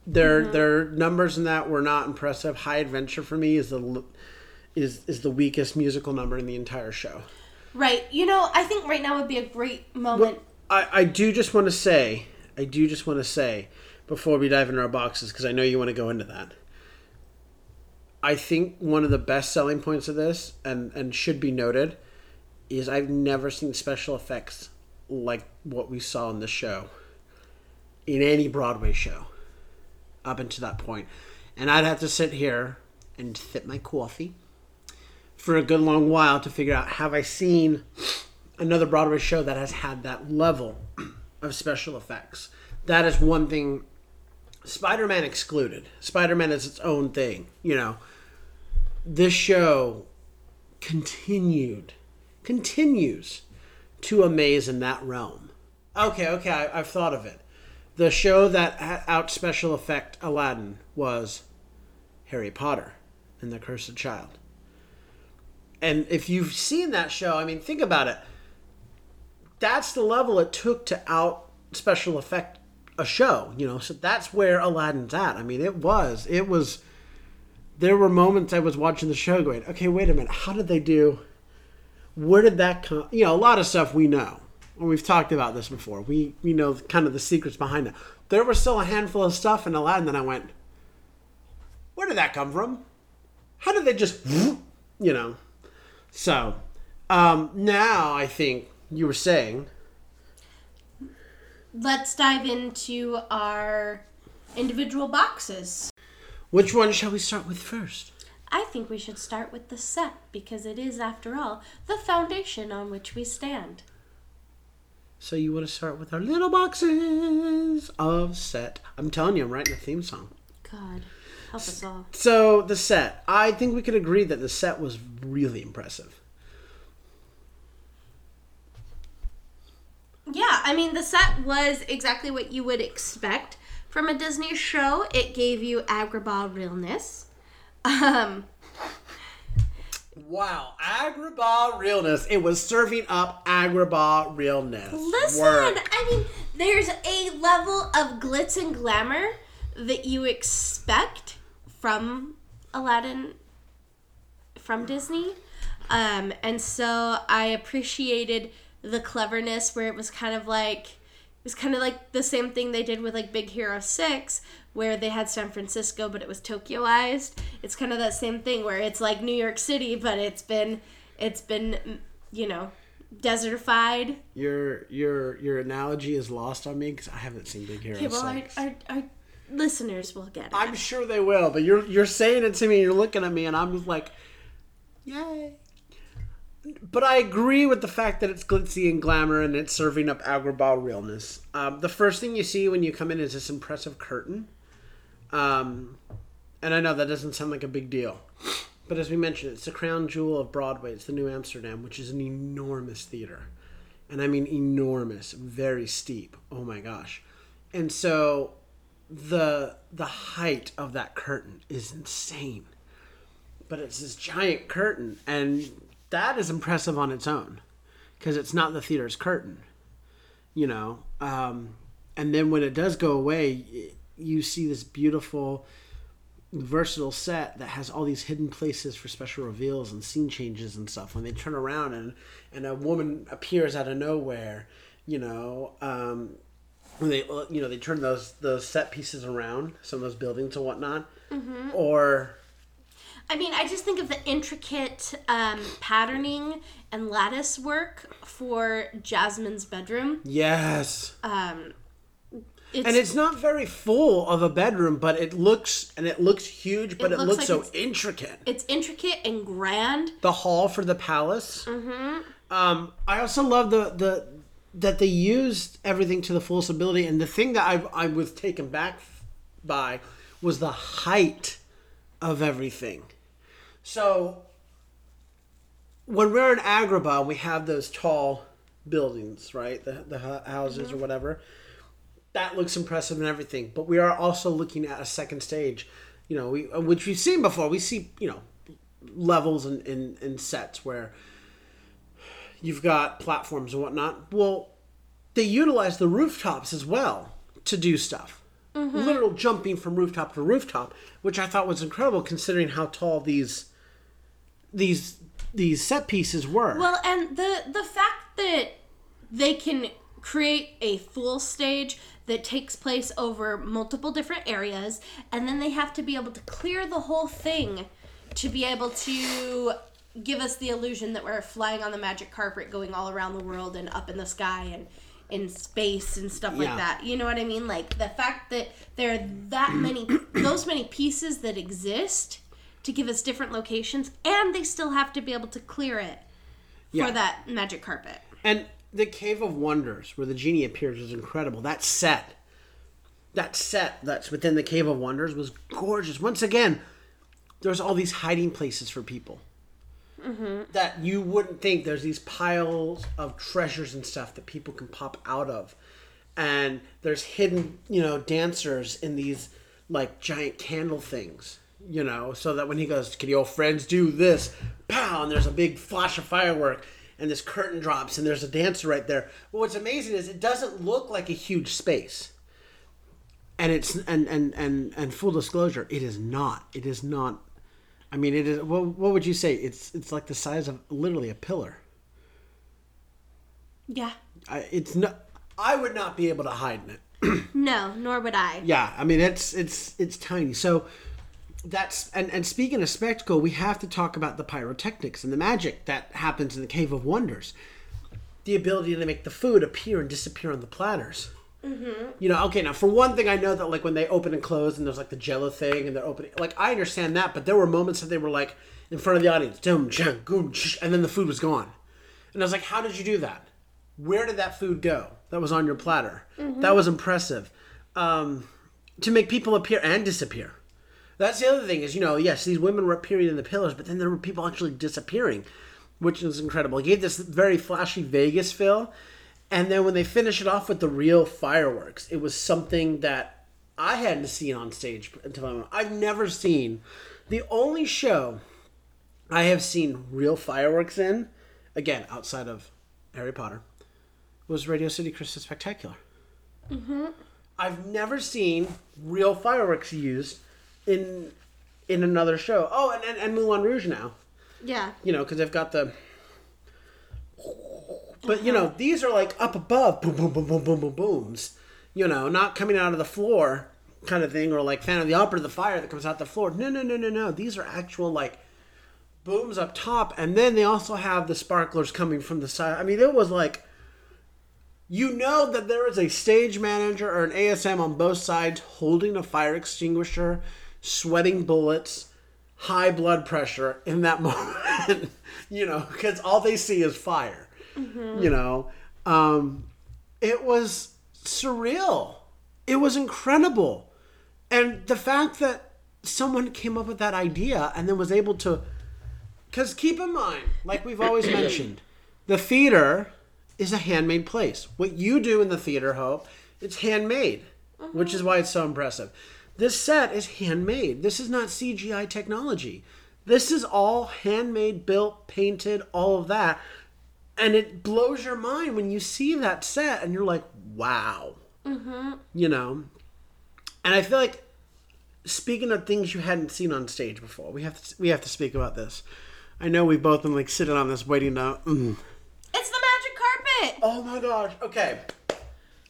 [0.06, 0.52] Their mm-hmm.
[0.52, 2.56] their numbers in that were not impressive.
[2.56, 4.04] High Adventure for me is the
[4.74, 7.22] is is the weakest musical number in the entire show.
[7.72, 8.04] Right.
[8.10, 10.40] You know, I think right now would be a great moment.
[10.68, 12.26] I, I do just want to say,
[12.58, 13.68] I do just want to say,
[14.06, 16.52] before we dive into our boxes, because I know you want to go into that.
[18.22, 21.96] I think one of the best selling points of this, and, and should be noted,
[22.68, 24.70] is I've never seen special effects
[25.08, 26.86] like what we saw in the show
[28.06, 29.26] in any Broadway show
[30.24, 31.06] up until that point.
[31.56, 32.78] And I'd have to sit here
[33.18, 34.34] and sip my coffee
[35.36, 37.84] for a good long while to figure out have I seen
[38.58, 40.78] another Broadway show that has had that level
[41.42, 42.48] of special effects.
[42.86, 43.84] That is one thing.
[44.66, 45.88] Spider Man excluded.
[46.00, 47.46] Spider Man is its own thing.
[47.62, 47.96] You know,
[49.04, 50.06] this show
[50.80, 51.92] continued,
[52.42, 53.42] continues
[54.02, 55.50] to amaze in that realm.
[55.96, 57.40] Okay, okay, I, I've thought of it.
[57.96, 61.44] The show that out special effect Aladdin was
[62.26, 62.92] Harry Potter.
[63.40, 64.38] and the Cursed Child.
[65.80, 68.18] And if you've seen that show, I mean, think about it.
[69.60, 72.58] That's the level it took to out special effect
[72.98, 73.78] a show, you know.
[73.78, 75.36] So that's where Aladdin's at.
[75.36, 76.82] I mean, it was, it was.
[77.78, 80.66] There were moments I was watching the show going, okay, wait a minute, how did
[80.66, 81.18] they do?
[82.14, 83.08] Where did that come?
[83.10, 84.40] You know, a lot of stuff we know.
[84.78, 86.00] And we've talked about this before.
[86.00, 87.94] We we know kind of the secrets behind it.
[88.28, 90.50] There was still a handful of stuff in Aladdin that I went,
[91.94, 92.84] where did that come from?
[93.58, 95.36] How did they just, you know?
[96.10, 96.54] So
[97.08, 99.66] um, now I think you were saying
[101.78, 104.00] Let's dive into our
[104.56, 105.90] individual boxes.
[106.50, 108.12] which one shall we start with first?
[108.50, 112.72] I think we should start with the set because it is, after all, the foundation
[112.72, 113.82] on which we stand.
[115.18, 118.80] So you want to start with our little boxes of set?
[118.96, 120.28] I'm telling you, I'm writing a theme song.
[120.70, 121.02] God,
[121.50, 122.06] help us all.
[122.12, 126.20] So the set, I think we could agree that the set was really impressive.
[130.30, 133.56] Yeah, I mean, the set was exactly what you would expect
[133.88, 135.06] from a Disney show.
[135.14, 137.26] It gave you Agrabah realness.
[137.84, 138.46] Um,
[140.28, 142.26] Wow, Agrabah realness.
[142.28, 144.92] It was serving up Agrabah realness.
[144.92, 145.88] listen, Work.
[145.92, 146.24] I mean,
[146.56, 149.24] there's a level of glitz and glamour
[149.76, 151.36] that you expect
[151.80, 152.34] from
[152.72, 153.34] Aladdin
[154.58, 155.34] from Disney.
[155.90, 158.50] Um, and so I appreciated
[158.82, 162.50] the cleverness where it was kind of like it was kind of like the same
[162.50, 164.40] thing they did with like Big Hero 6
[164.72, 167.34] where they had San Francisco but it was Tokyoized.
[167.62, 170.80] It's kind of that same thing where it's like New York City but it's been
[171.18, 172.00] it's been
[172.32, 172.70] you know
[173.20, 174.16] desertified.
[174.34, 178.08] Your your your analogy is lost on me because I haven't seen Big Hero Okay,
[178.08, 178.58] well our, 6.
[178.58, 179.02] our, our
[179.50, 180.52] listeners will get it.
[180.54, 182.80] I'm sure they will, but you're you're saying it to me.
[182.80, 184.10] You're looking at me, and I'm just like,
[185.04, 185.54] yay.
[186.92, 190.22] But I agree with the fact that it's glitzy and glamour, and it's serving up
[190.22, 191.40] Agrabah realness.
[191.54, 194.48] Um, the first thing you see when you come in is this impressive curtain,
[195.30, 195.98] um,
[196.62, 198.20] and I know that doesn't sound like a big deal,
[198.88, 200.92] but as we mentioned, it's the crown jewel of Broadway.
[200.92, 203.48] It's the New Amsterdam, which is an enormous theater,
[204.10, 206.36] and I mean enormous, very steep.
[206.52, 207.22] Oh my gosh,
[207.72, 208.52] and so
[209.08, 212.66] the the height of that curtain is insane
[213.68, 215.70] but it's this giant curtain and
[216.10, 217.60] that is impressive on its own
[218.18, 219.58] because it's not the theater's curtain
[220.54, 221.00] you know?
[221.20, 221.76] Um,
[222.16, 225.66] and then when it does go away you see this beautiful
[226.52, 230.88] versatile set that has all these hidden places for special reveals and scene changes and
[230.88, 231.14] stuff.
[231.14, 232.14] When they turn around and
[232.52, 234.68] and a woman appears out of nowhere
[235.06, 236.30] you know um,
[236.98, 240.56] when they you know they turn those those set pieces around some of those buildings
[240.56, 241.10] and whatnot
[241.74, 242.36] or
[243.28, 246.60] I mean, I just think of the intricate um, patterning
[246.92, 250.20] and lattice work for Jasmine's bedroom.
[250.24, 251.72] yes Um,
[252.72, 256.44] it's, and it's not very full of a bedroom but it looks and it looks
[256.46, 260.10] huge but It it, looks looks, like so it's- intricate it's intricate and grand.
[260.20, 262.20] the hall for the palace mm-hmm.
[262.50, 264.26] um, i also love the the
[264.74, 268.32] that they used everything to the fullest ability and the thing that i, I was
[268.32, 268.98] taken back
[269.64, 270.00] by
[270.42, 271.58] was the height
[272.20, 273.02] of everything
[273.86, 274.42] so
[276.06, 278.44] when we're in agrabah we have those tall
[278.88, 281.00] buildings right the, the houses or mm-hmm.
[281.00, 281.40] whatever
[282.36, 283.72] that looks impressive and everything.
[283.74, 285.88] But we are also looking at a second stage,
[286.28, 287.68] you know, we, uh, which we've seen before.
[287.68, 288.40] We see, you know,
[289.14, 291.12] levels and, and, and sets where
[292.60, 294.32] you've got platforms and whatnot.
[294.32, 294.68] Well,
[295.32, 297.32] they utilize the rooftops as well
[297.64, 298.42] to do stuff.
[298.74, 298.98] Mm-hmm.
[298.98, 303.70] Literal jumping from rooftop to rooftop, which I thought was incredible considering how tall these
[304.76, 305.18] these
[305.54, 306.78] these set pieces were.
[306.78, 308.68] Well, and the the fact that
[309.30, 309.88] they can
[310.20, 315.00] create a full stage that takes place over multiple different areas,
[315.32, 317.86] and then they have to be able to clear the whole thing
[318.34, 319.72] to be able to
[320.22, 323.44] give us the illusion that we're flying on the magic carpet, going all around the
[323.44, 324.86] world and up in the sky and
[325.30, 326.76] in space and stuff like Yeah.
[326.76, 327.04] that.
[327.04, 327.66] You know what I mean?
[327.66, 332.40] Like the fact that there are that many, those many pieces that exist
[332.86, 336.20] to give us different locations, and they still have to be able to clear it
[336.92, 337.06] Yeah.
[337.06, 338.20] for that magic carpet.
[338.42, 341.60] And the Cave of Wonders, where the genie appears, is incredible.
[341.60, 342.36] That set,
[343.34, 346.20] that set that's within the Cave of Wonders was gorgeous.
[346.20, 346.80] Once again,
[347.60, 349.40] there's all these hiding places for people
[350.24, 350.70] mm-hmm.
[350.72, 351.84] that you wouldn't think.
[351.84, 355.74] There's these piles of treasures and stuff that people can pop out of,
[356.36, 359.48] and there's hidden, you know, dancers in these
[359.88, 361.58] like giant candle things.
[361.88, 364.54] You know, so that when he goes, "Can your friends do this?"
[364.88, 366.86] Pow, and there's a big flash of firework,
[367.18, 369.30] and this curtain drops, and there's a dancer right there.
[369.52, 372.32] But what's amazing is it doesn't look like a huge space,
[373.58, 376.64] and it's and and and and full disclosure, it is not.
[376.74, 377.42] It is not.
[378.12, 378.62] I mean, it is.
[378.62, 379.54] What, what would you say?
[379.54, 381.78] It's it's like the size of literally a pillar.
[383.88, 384.12] Yeah.
[384.48, 385.24] I, it's not.
[385.58, 387.00] I would not be able to hide in it.
[387.54, 388.60] No, nor would I.
[388.64, 390.52] Yeah, I mean it's it's it's tiny.
[390.52, 390.86] So
[391.66, 395.36] that's and and speaking of spectacle, we have to talk about the pyrotechnics and the
[395.36, 397.52] magic that happens in the Cave of Wonders.
[398.44, 401.30] The ability to make the food appear and disappear on the platters.
[401.64, 402.10] Mm-hmm.
[402.20, 402.62] You know, okay.
[402.62, 404.98] Now, for one thing, I know that like when they open and close, and there's
[404.98, 406.30] like the Jello thing, and they're opening.
[406.38, 408.54] Like I understand that, but there were moments that they were like
[408.90, 411.72] in front of the audience, dum, chang, goom, sh- and then the food was gone,
[412.32, 413.48] and I was like, how did you do that?
[413.96, 415.08] Where did that food go?
[415.30, 416.22] That was on your platter.
[416.38, 417.50] That was impressive.
[417.96, 418.46] Um,
[419.00, 420.52] to make people appear and disappear.
[421.18, 423.74] That's the other thing is, you know, yes, these women were appearing in the pillars,
[423.74, 425.44] but then there were people actually disappearing,
[425.98, 426.78] which is incredible.
[426.78, 428.92] It gave this very flashy Vegas feel.
[429.50, 433.46] And then when they finish it off with the real fireworks, it was something that
[433.78, 435.68] I hadn't seen on stage until.
[435.70, 436.82] I've never seen
[437.28, 438.40] the only show
[439.30, 441.28] I have seen real fireworks in,
[441.74, 442.70] again, outside of
[443.14, 443.62] Harry Potter,
[444.48, 445.96] was Radio City Christmas Spectacular.
[446.70, 447.06] Mm-hmm.
[447.58, 448.68] I've never seen
[449.02, 450.38] real fireworks used
[450.86, 451.32] in
[451.88, 452.68] in another show.
[452.70, 454.12] Oh, and and, and Moulin Rouge now.
[454.64, 454.92] Yeah.
[455.04, 455.92] You know, because they've got the.
[458.22, 458.74] But you know, uh-huh.
[458.76, 461.56] these are like up above, boom, boom, boom, boom, boom, boom, booms.
[461.94, 463.68] You know, not coming out of the floor,
[464.04, 466.26] kind of thing, or like Fan of the Opera, the fire that comes out the
[466.26, 466.50] floor.
[466.50, 467.30] No, no, no, no, no.
[467.30, 468.38] These are actual like
[469.24, 472.78] booms up top, and then they also have the sparklers coming from the side.
[472.78, 473.62] I mean, it was like
[474.88, 479.16] you know that there is a stage manager or an ASM on both sides holding
[479.16, 480.40] a fire extinguisher,
[480.86, 482.08] sweating bullets,
[482.54, 484.22] high blood pressure in that
[484.88, 485.10] moment.
[485.50, 487.48] you know, because all they see is fire.
[487.76, 488.70] You know,
[489.04, 489.64] um,
[490.22, 492.14] it was surreal.
[492.66, 493.92] It was incredible,
[494.50, 495.72] and the fact that
[496.02, 498.62] someone came up with that idea and then was able to
[499.50, 501.80] because keep in mind, like we've always mentioned,
[502.26, 503.12] the theater
[503.58, 504.68] is a handmade place.
[504.76, 506.26] What you do in the theater, Hope,
[506.60, 507.42] it's handmade,
[507.92, 509.10] which is why it's so impressive.
[509.56, 511.02] This set is handmade.
[511.02, 512.84] This is not CGI technology.
[513.24, 516.60] This is all handmade, built, painted, all of that.
[517.38, 521.36] And it blows your mind when you see that set and you're like, wow.
[521.64, 522.12] Mm-hmm.
[522.34, 522.84] You know?
[523.84, 524.42] And I feel like
[525.24, 528.28] speaking of things you hadn't seen on stage before, we have to, we have to
[528.28, 529.02] speak about this.
[529.60, 531.40] I know we've both been like sitting on this waiting to.
[531.64, 531.96] Mm.
[532.54, 533.78] It's the magic carpet.
[533.82, 534.52] Oh my gosh.
[534.62, 535.00] Okay.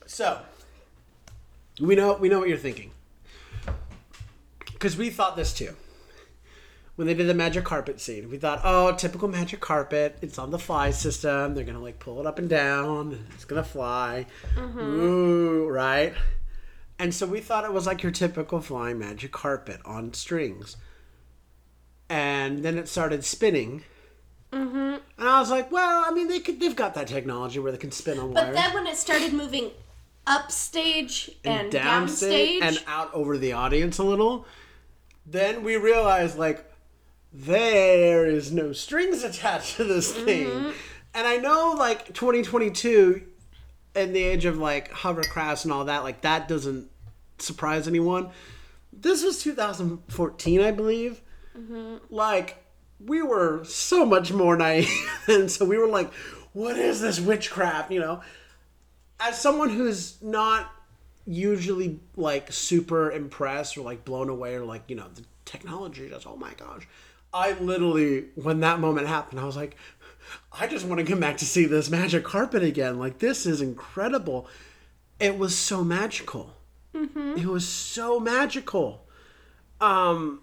[0.06, 0.40] So
[1.80, 2.92] we know we know what you're thinking.
[4.78, 5.74] Cuz we thought this too.
[6.96, 10.16] When they did the magic carpet scene, we thought, "Oh, typical magic carpet.
[10.22, 11.54] It's on the fly system.
[11.54, 13.26] They're going to like pull it up and down.
[13.34, 14.78] It's going to fly." Mm-hmm.
[14.78, 16.14] Ooh, right?
[16.98, 20.76] And so we thought it was like your typical flying magic carpet on strings.
[22.08, 23.84] And then it started spinning.
[24.52, 24.76] Mm-hmm.
[25.18, 27.78] And I was like, well, I mean, they could, they've got that technology where they
[27.78, 28.54] can spin on But wires.
[28.54, 29.72] But then when it started moving
[30.26, 34.46] upstage and, downstage, downstage and out over the audience a little,
[35.26, 36.64] then we realized like
[37.32, 40.24] there is no strings attached to this mm-hmm.
[40.24, 40.72] thing.
[41.14, 43.22] And I know like 2022
[43.94, 46.90] in the age of like hovercrafts and all that, like that doesn't
[47.38, 48.30] surprise anyone.
[48.92, 51.20] This was 2014, I believe.
[51.56, 51.96] Mm-hmm.
[52.10, 52.62] Like
[53.04, 54.88] we were so much more naive,
[55.26, 56.12] and so we were like,
[56.52, 58.20] "What is this witchcraft?" You know,
[59.20, 60.70] as someone who's not
[61.26, 66.26] usually like super impressed or like blown away or like you know the technology just
[66.26, 66.86] oh my gosh.
[67.32, 69.76] I literally when that moment happened i was like
[70.52, 72.98] i just want to come back to see this magic carpet again.
[72.98, 74.48] Like this is incredible.
[75.20, 76.54] It was so magical.
[76.94, 79.06] It was so magical.
[79.80, 80.40] Um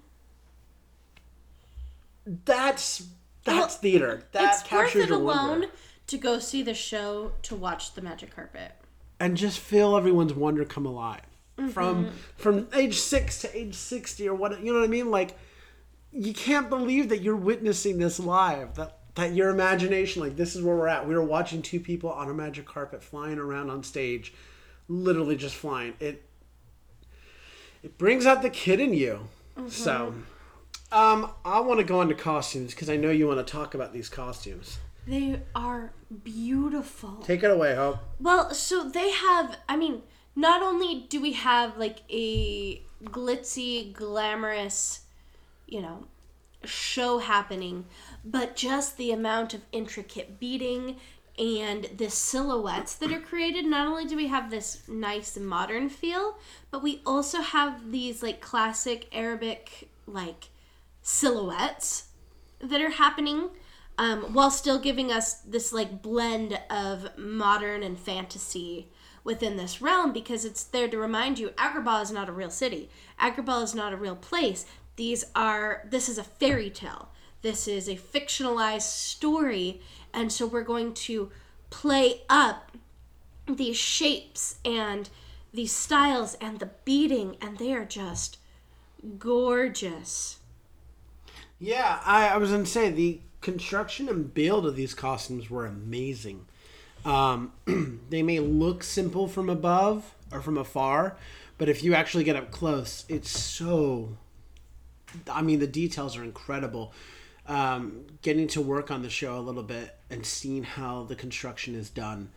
[2.45, 3.07] that's
[3.43, 4.23] that's Well, theater.
[4.31, 5.65] That it's worth it alone
[6.07, 8.71] to go see the show to watch the magic carpet.
[9.23, 11.21] And just feel everyone's wonder come alive
[11.71, 15.11] from from age six to age sixty or what you know what I mean.
[15.11, 15.37] Like
[16.11, 18.75] you can't believe that you're witnessing this live.
[18.75, 21.07] That that your imagination, like this is where we're at.
[21.07, 24.33] We were watching two people on a magic carpet flying around on stage,
[24.89, 25.93] literally just flying.
[26.01, 26.27] It
[27.81, 29.29] it brings out the kid in you.
[29.69, 30.15] So.
[30.91, 33.93] Um, I want to go into costumes because I know you want to talk about
[33.93, 34.77] these costumes.
[35.05, 35.93] They are
[36.23, 37.17] beautiful.
[37.23, 37.97] Take it away, Hope.
[38.19, 40.03] Well, so they have, I mean,
[40.35, 45.01] not only do we have like a glitzy, glamorous
[45.67, 46.05] you know,
[46.63, 47.85] show happening,
[48.23, 50.97] but just the amount of intricate beading
[51.37, 53.65] and the silhouettes that are created.
[53.65, 56.37] Not only do we have this nice modern feel,
[56.69, 60.49] but we also have these like classic Arabic like
[61.01, 62.09] silhouettes
[62.59, 63.49] that are happening.
[63.97, 68.89] Um, while still giving us this like blend of modern and fantasy
[69.23, 72.89] within this realm because it's there to remind you Agrabah is not a real city.
[73.19, 74.65] Agrabah is not a real place.
[74.95, 77.09] These are this is a fairy tale.
[77.41, 79.81] This is a fictionalized story
[80.13, 81.31] and so we're going to
[81.69, 82.71] play up
[83.47, 85.09] these shapes and
[85.53, 88.37] these styles and the beading and they are just
[89.17, 90.39] gorgeous.
[91.59, 96.45] Yeah, I, I was gonna say the construction and build of these costumes were amazing.
[97.05, 97.51] Um,
[98.09, 101.17] they may look simple from above or from afar,
[101.57, 104.17] but if you actually get up close, it's so.
[105.29, 106.93] I mean, the details are incredible.
[107.45, 111.75] Um, getting to work on the show a little bit and seeing how the construction
[111.75, 112.29] is done,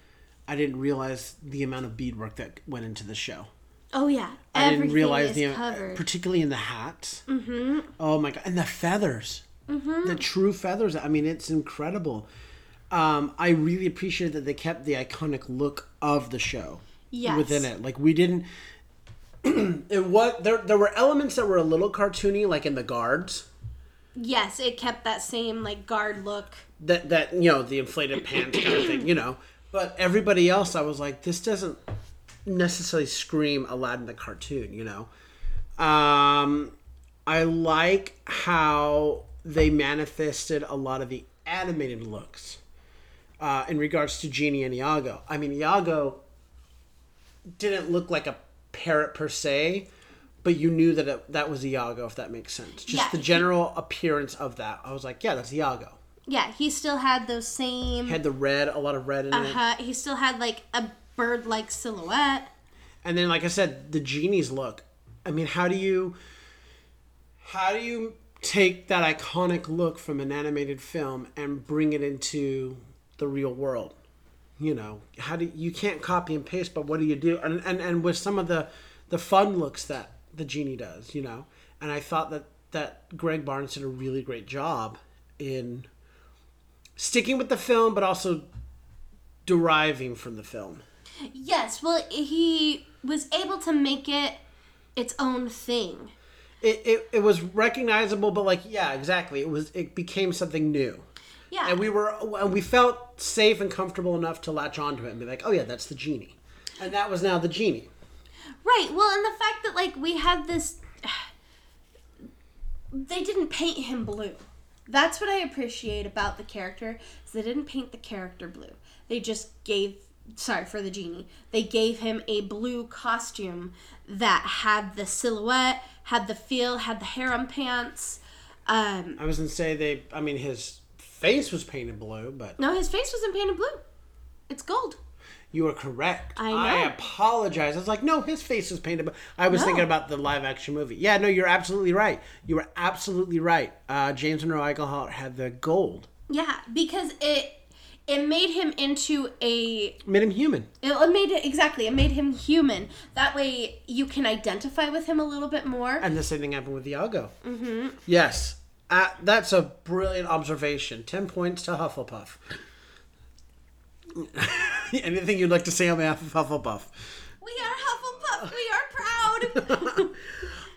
[0.49, 3.47] I didn't realize the amount of beadwork that went into the show.
[3.95, 5.97] Oh yeah, I didn't realize is the covered.
[5.97, 7.23] particularly in the hats.
[7.29, 7.81] Mm-hmm.
[8.01, 10.07] Oh my god, and the feathers, mm-hmm.
[10.07, 10.97] the true feathers.
[10.97, 12.27] I mean, it's incredible.
[12.91, 17.37] Um, I really appreciate that they kept the iconic look of the show Yes.
[17.37, 17.83] within it.
[17.83, 18.45] Like we didn't.
[19.45, 20.59] it was there.
[20.59, 23.49] There were elements that were a little cartoony, like in the guards.
[24.15, 26.55] Yes, it kept that same like guard look.
[26.81, 29.37] That that you know the inflated pants kind of thing, you know.
[29.73, 31.79] But everybody else, I was like, this doesn't
[32.47, 35.09] necessarily scream Aladdin the cartoon, you know.
[35.85, 36.73] Um,
[37.27, 42.59] I like how they manifested a lot of the animated looks
[43.41, 45.23] uh, in regards to Genie and Iago.
[45.29, 46.17] I mean, Iago
[47.59, 48.37] didn't look like a
[48.73, 49.87] parrot per se,
[50.43, 52.85] but you knew that it, that was Iago, if that makes sense.
[52.85, 53.09] Just Yeah.
[53.13, 54.81] the general appearance of that.
[54.85, 55.93] I was like, yeah, that's Iago.
[56.27, 58.09] Yeah, he still had those same.
[58.09, 59.55] Had the red, a lot of red in it.
[59.57, 62.49] uh, he still had like a bird-like silhouette.
[63.05, 64.83] And then, like I said, the genie's look.
[65.25, 66.17] I mean, how do you,
[67.45, 68.15] how do you
[68.47, 72.77] take that iconic look from an animated film and bring it into
[73.19, 73.95] the real world?
[74.59, 77.39] You know, how do you can't copy and paste, but what do you do?
[77.39, 78.69] And and, and with some of the
[79.09, 81.47] the fun looks that the genie does, you know,
[81.81, 84.99] and I thought that that Gregg Barnes did a really great job
[85.39, 85.87] in
[86.95, 88.43] sticking with the film, but also
[89.45, 90.83] deriving from the film.
[91.33, 94.35] Yes, well, he was able to make it
[94.97, 96.11] its own thing.
[96.63, 101.03] It, it, it was recognizable but like yeah exactly it was it became something new
[101.51, 101.69] Yeah.
[101.69, 105.21] and we were and we felt safe and comfortable enough to latch onto it and
[105.21, 106.37] be like oh yeah that's the genie
[106.81, 107.89] and that was now the genie
[108.65, 108.89] Right.
[108.93, 110.77] Well, and the fact that like we had this
[112.93, 114.33] they didn't paint him blue.
[114.89, 116.99] That's what I appreciate about the character.
[117.25, 118.75] Is they didn't paint the character blue.
[119.09, 119.97] They just gave
[120.35, 121.27] sorry for the genie.
[121.53, 123.73] They gave him a blue costume
[124.09, 128.21] that had the silhouette, had the feel, had the harem pants.
[128.69, 132.75] Um i was gonna say they i mean his face was painted blue but no,
[132.75, 133.69] his face wasn't painted blue.
[134.49, 134.97] It's gold.
[135.53, 136.51] you were correct I
[136.83, 136.89] know.
[136.89, 139.67] apologize i was like no his face was painted blue i was No.
[139.69, 143.73] thinking about the live action movie yeah no you're absolutely right you were absolutely right
[143.89, 147.56] uh, james monroe Iglehart had the gold Yeah, because it
[148.07, 151.87] it made him into a made him human It made it exactly.
[151.87, 152.89] It made him human.
[153.15, 155.99] That way, you can identify with him a little bit more.
[156.01, 157.31] And the same thing happened with Iago.
[157.45, 157.89] Mm-hmm.
[158.07, 158.57] Yes.
[158.89, 161.03] Uh, that's a brilliant observation.
[161.03, 162.37] 10 points to Hufflepuff.
[164.93, 166.83] Anything you'd like to say on behalf of Hufflepuff?
[167.43, 168.53] We are Hufflepuff.
[168.53, 170.11] We are proud.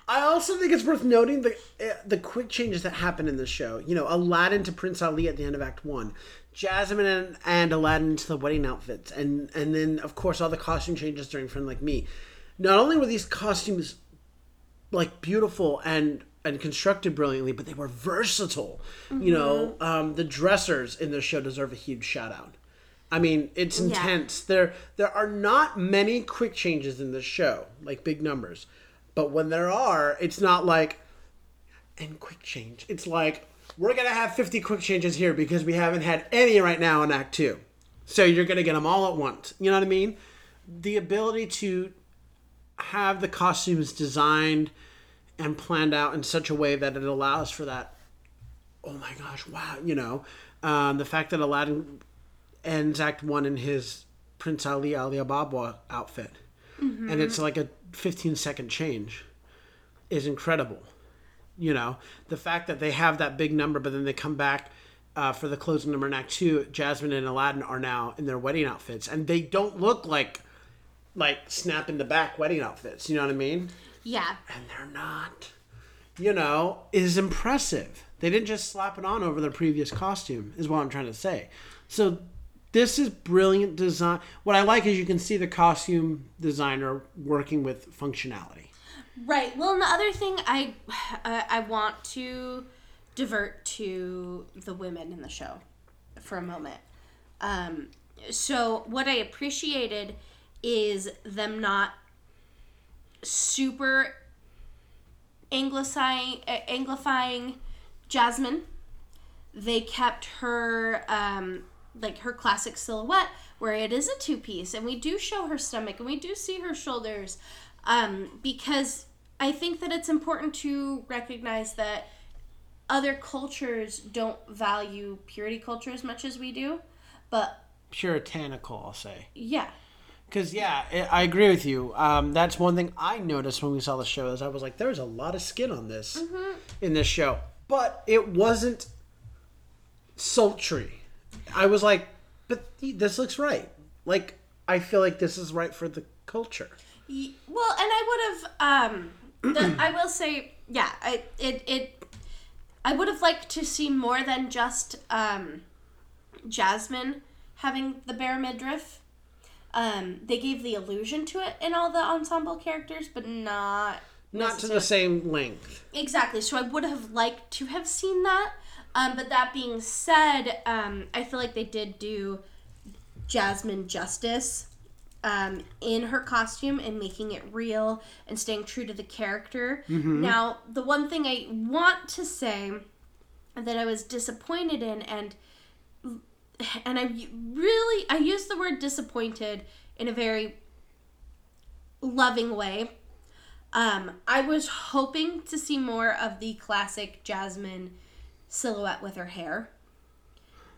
[0.09, 3.45] I also think it's worth noting the uh, the quick changes that happen in the
[3.45, 3.77] show.
[3.77, 6.13] You know, Aladdin to Prince Ali at the end of Act One,
[6.59, 10.57] Jasmine and, and Aladdin to the wedding outfits, and and then of course all the
[10.57, 12.05] costume changes during Friend Like Me.
[12.57, 13.95] Not only were these costumes
[14.91, 18.81] like beautiful and and constructed brilliantly, but they were versatile.
[19.09, 22.55] You know, um, the dressers in this show deserve a huge shout out.
[23.09, 24.41] I mean, it's intense.
[24.41, 28.67] There there are not many quick changes in this show, like big numbers.
[29.15, 30.99] But when there are, it's not like
[31.97, 32.85] and quick change.
[32.89, 33.47] It's like
[33.79, 37.11] we're gonna have fifty quick changes here because we haven't had any right now in
[37.11, 37.59] Act Two.
[38.05, 39.53] So you're gonna get them all at once.
[39.59, 40.17] You know what I mean?
[40.67, 41.93] The ability to
[42.77, 44.69] have the costumes designed
[45.39, 47.95] and planned out in such a way that it allows for that.
[48.83, 49.47] Oh my gosh!
[49.47, 49.77] Wow!
[49.83, 50.25] You know,
[50.61, 52.01] um, the fact that Aladdin
[52.65, 54.05] ends Act One in his
[54.39, 56.31] Prince Ali Ali Ababwa outfit,
[57.09, 59.23] and it's like a 15 second change,
[60.09, 60.83] is incredible.
[61.59, 61.97] You know,
[62.29, 64.71] the fact that they have that big number, but then they come back
[65.15, 66.65] uh, for the closing number in Act Two.
[66.71, 70.41] Jasmine and Aladdin are now in their wedding outfits, and they don't look like
[71.15, 73.09] like snap in the back wedding outfits.
[73.09, 73.69] You know what I mean?
[74.03, 74.35] Yeah.
[74.53, 75.51] And they're not.
[76.17, 78.05] You know, is impressive.
[78.19, 80.53] They didn't just slap it on over their previous costume.
[80.57, 81.49] Is what I'm trying to say.
[81.87, 82.19] So
[82.71, 84.19] this is brilliant design.
[84.43, 88.68] What I like is you can see the costume designer working with functionality.
[89.25, 89.55] Right.
[89.57, 90.73] Well, and the other thing I
[91.25, 92.65] uh, I want to
[93.15, 95.59] divert to the women in the show
[96.21, 96.79] for a moment.
[97.41, 97.89] Um,
[98.29, 100.15] so what I appreciated
[100.61, 101.91] is them not
[103.23, 104.15] super
[105.51, 107.55] anglicizing, uh, anglifying
[108.07, 108.61] Jasmine.
[109.53, 111.63] They kept her um,
[111.99, 115.57] like her classic silhouette where it is a two piece and we do show her
[115.57, 117.37] stomach and we do see her shoulders
[117.83, 119.05] um, because
[119.39, 122.07] I think that it's important to recognize that
[122.89, 126.81] other cultures don't value purity culture as much as we do,
[127.29, 129.27] but Puritanical, I'll say.
[129.33, 129.69] yeah,
[130.27, 131.93] Because yeah, I agree with you.
[131.95, 134.77] Um, that's one thing I noticed when we saw the show is I was like,
[134.77, 136.21] there's a lot of skin on this
[136.81, 138.87] in this show, but it wasn't
[140.15, 141.01] sultry.
[141.55, 142.07] I was like,
[142.47, 143.69] but this looks right.
[144.05, 144.35] Like
[144.67, 146.69] I feel like this is right for the culture.
[147.07, 148.21] Well, and I would
[148.59, 148.91] have.
[148.91, 149.11] Um,
[149.41, 152.03] the, I will say, yeah, I it it.
[152.83, 155.61] I would have liked to see more than just um,
[156.47, 157.21] Jasmine
[157.55, 158.99] having the bare midriff.
[159.73, 164.59] Um, they gave the illusion to it in all the ensemble characters, but not Not
[164.59, 165.85] to the same length.
[165.93, 166.41] Exactly.
[166.41, 168.53] So I would have liked to have seen that.
[168.95, 172.39] Um, but that being said, um, I feel like they did do
[173.27, 174.65] Jasmine justice
[175.23, 179.83] um, in her costume and making it real and staying true to the character.
[180.21, 182.71] Now, the one thing I want to say
[183.55, 185.35] that I was disappointed in and
[186.85, 187.09] and I
[187.53, 189.65] really I use the word disappointed
[189.97, 190.55] in a very
[192.01, 192.91] loving way.
[193.71, 197.91] Um, I was hoping to see more of the classic Jasmine
[198.47, 199.69] silhouette with her hair,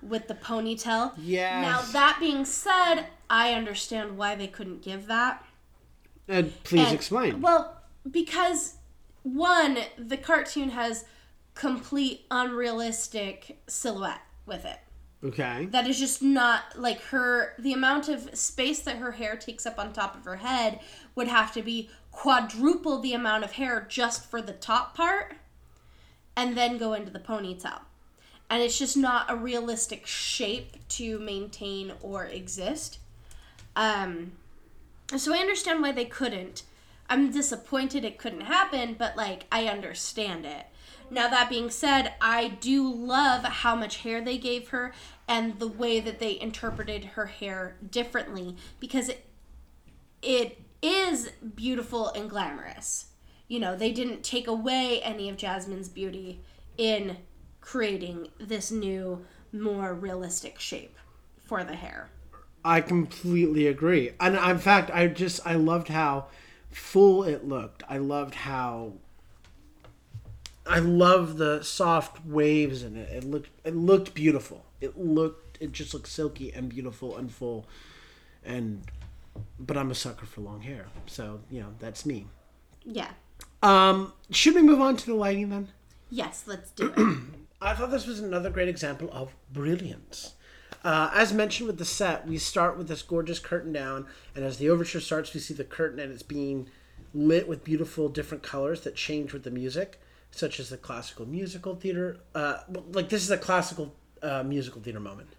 [0.01, 1.13] with the ponytail.
[1.17, 1.61] Yeah.
[1.61, 5.45] Now that being said, I understand why they couldn't give that.
[6.27, 7.41] And please And- explain.
[7.41, 7.77] Well,
[8.09, 8.75] because
[9.23, 11.05] one, the cartoon has
[11.53, 14.79] complete unrealistic silhouette with it.
[15.23, 15.65] okay.
[15.67, 17.53] That is just not like her.
[17.59, 20.79] The amount of space that her hair takes up on top of her head
[21.13, 25.35] would have to be quadruple the amount of hair just for the top part,
[26.35, 27.81] and then go into the ponytail.
[28.51, 32.99] And it's just not a realistic shape to maintain or exist.
[33.77, 34.33] Um,
[35.17, 36.63] so I understand why they couldn't.
[37.09, 40.65] I'm disappointed it couldn't happen, but like I understand it.
[41.09, 44.93] Now that being said, I do love how much hair they gave her
[45.29, 49.25] and the way that they interpreted her hair differently because it
[50.21, 53.07] it is beautiful and glamorous.
[53.47, 56.41] You know, they didn't take away any of Jasmine's beauty
[56.77, 57.17] in
[57.71, 60.97] creating this new, more realistic shape
[61.45, 62.09] for the hair.
[62.65, 64.11] I completely agree.
[64.19, 66.25] And in fact, I just I loved how
[66.69, 67.83] full it looked.
[67.87, 68.95] I loved how
[70.67, 73.09] I love the soft waves in it.
[73.09, 74.65] It looked it looked beautiful.
[74.81, 77.65] It looked it just looked silky and beautiful and full.
[78.43, 78.81] And
[79.57, 80.87] but I'm a sucker for long hair.
[81.07, 82.27] So, you know, that's me.
[82.83, 83.11] Yeah.
[83.63, 85.69] Um should we move on to the lighting then?
[86.09, 87.17] Yes, let's do it.
[87.61, 90.33] I thought this was another great example of brilliance.
[90.83, 94.57] Uh, as mentioned with the set, we start with this gorgeous curtain down, and as
[94.57, 96.67] the overture starts, we see the curtain and it's being
[97.13, 99.99] lit with beautiful different colors that change with the music,
[100.31, 102.17] such as the classical musical theater.
[102.33, 102.57] Uh,
[102.93, 103.93] like this is a classical
[104.23, 105.29] uh, musical theater moment.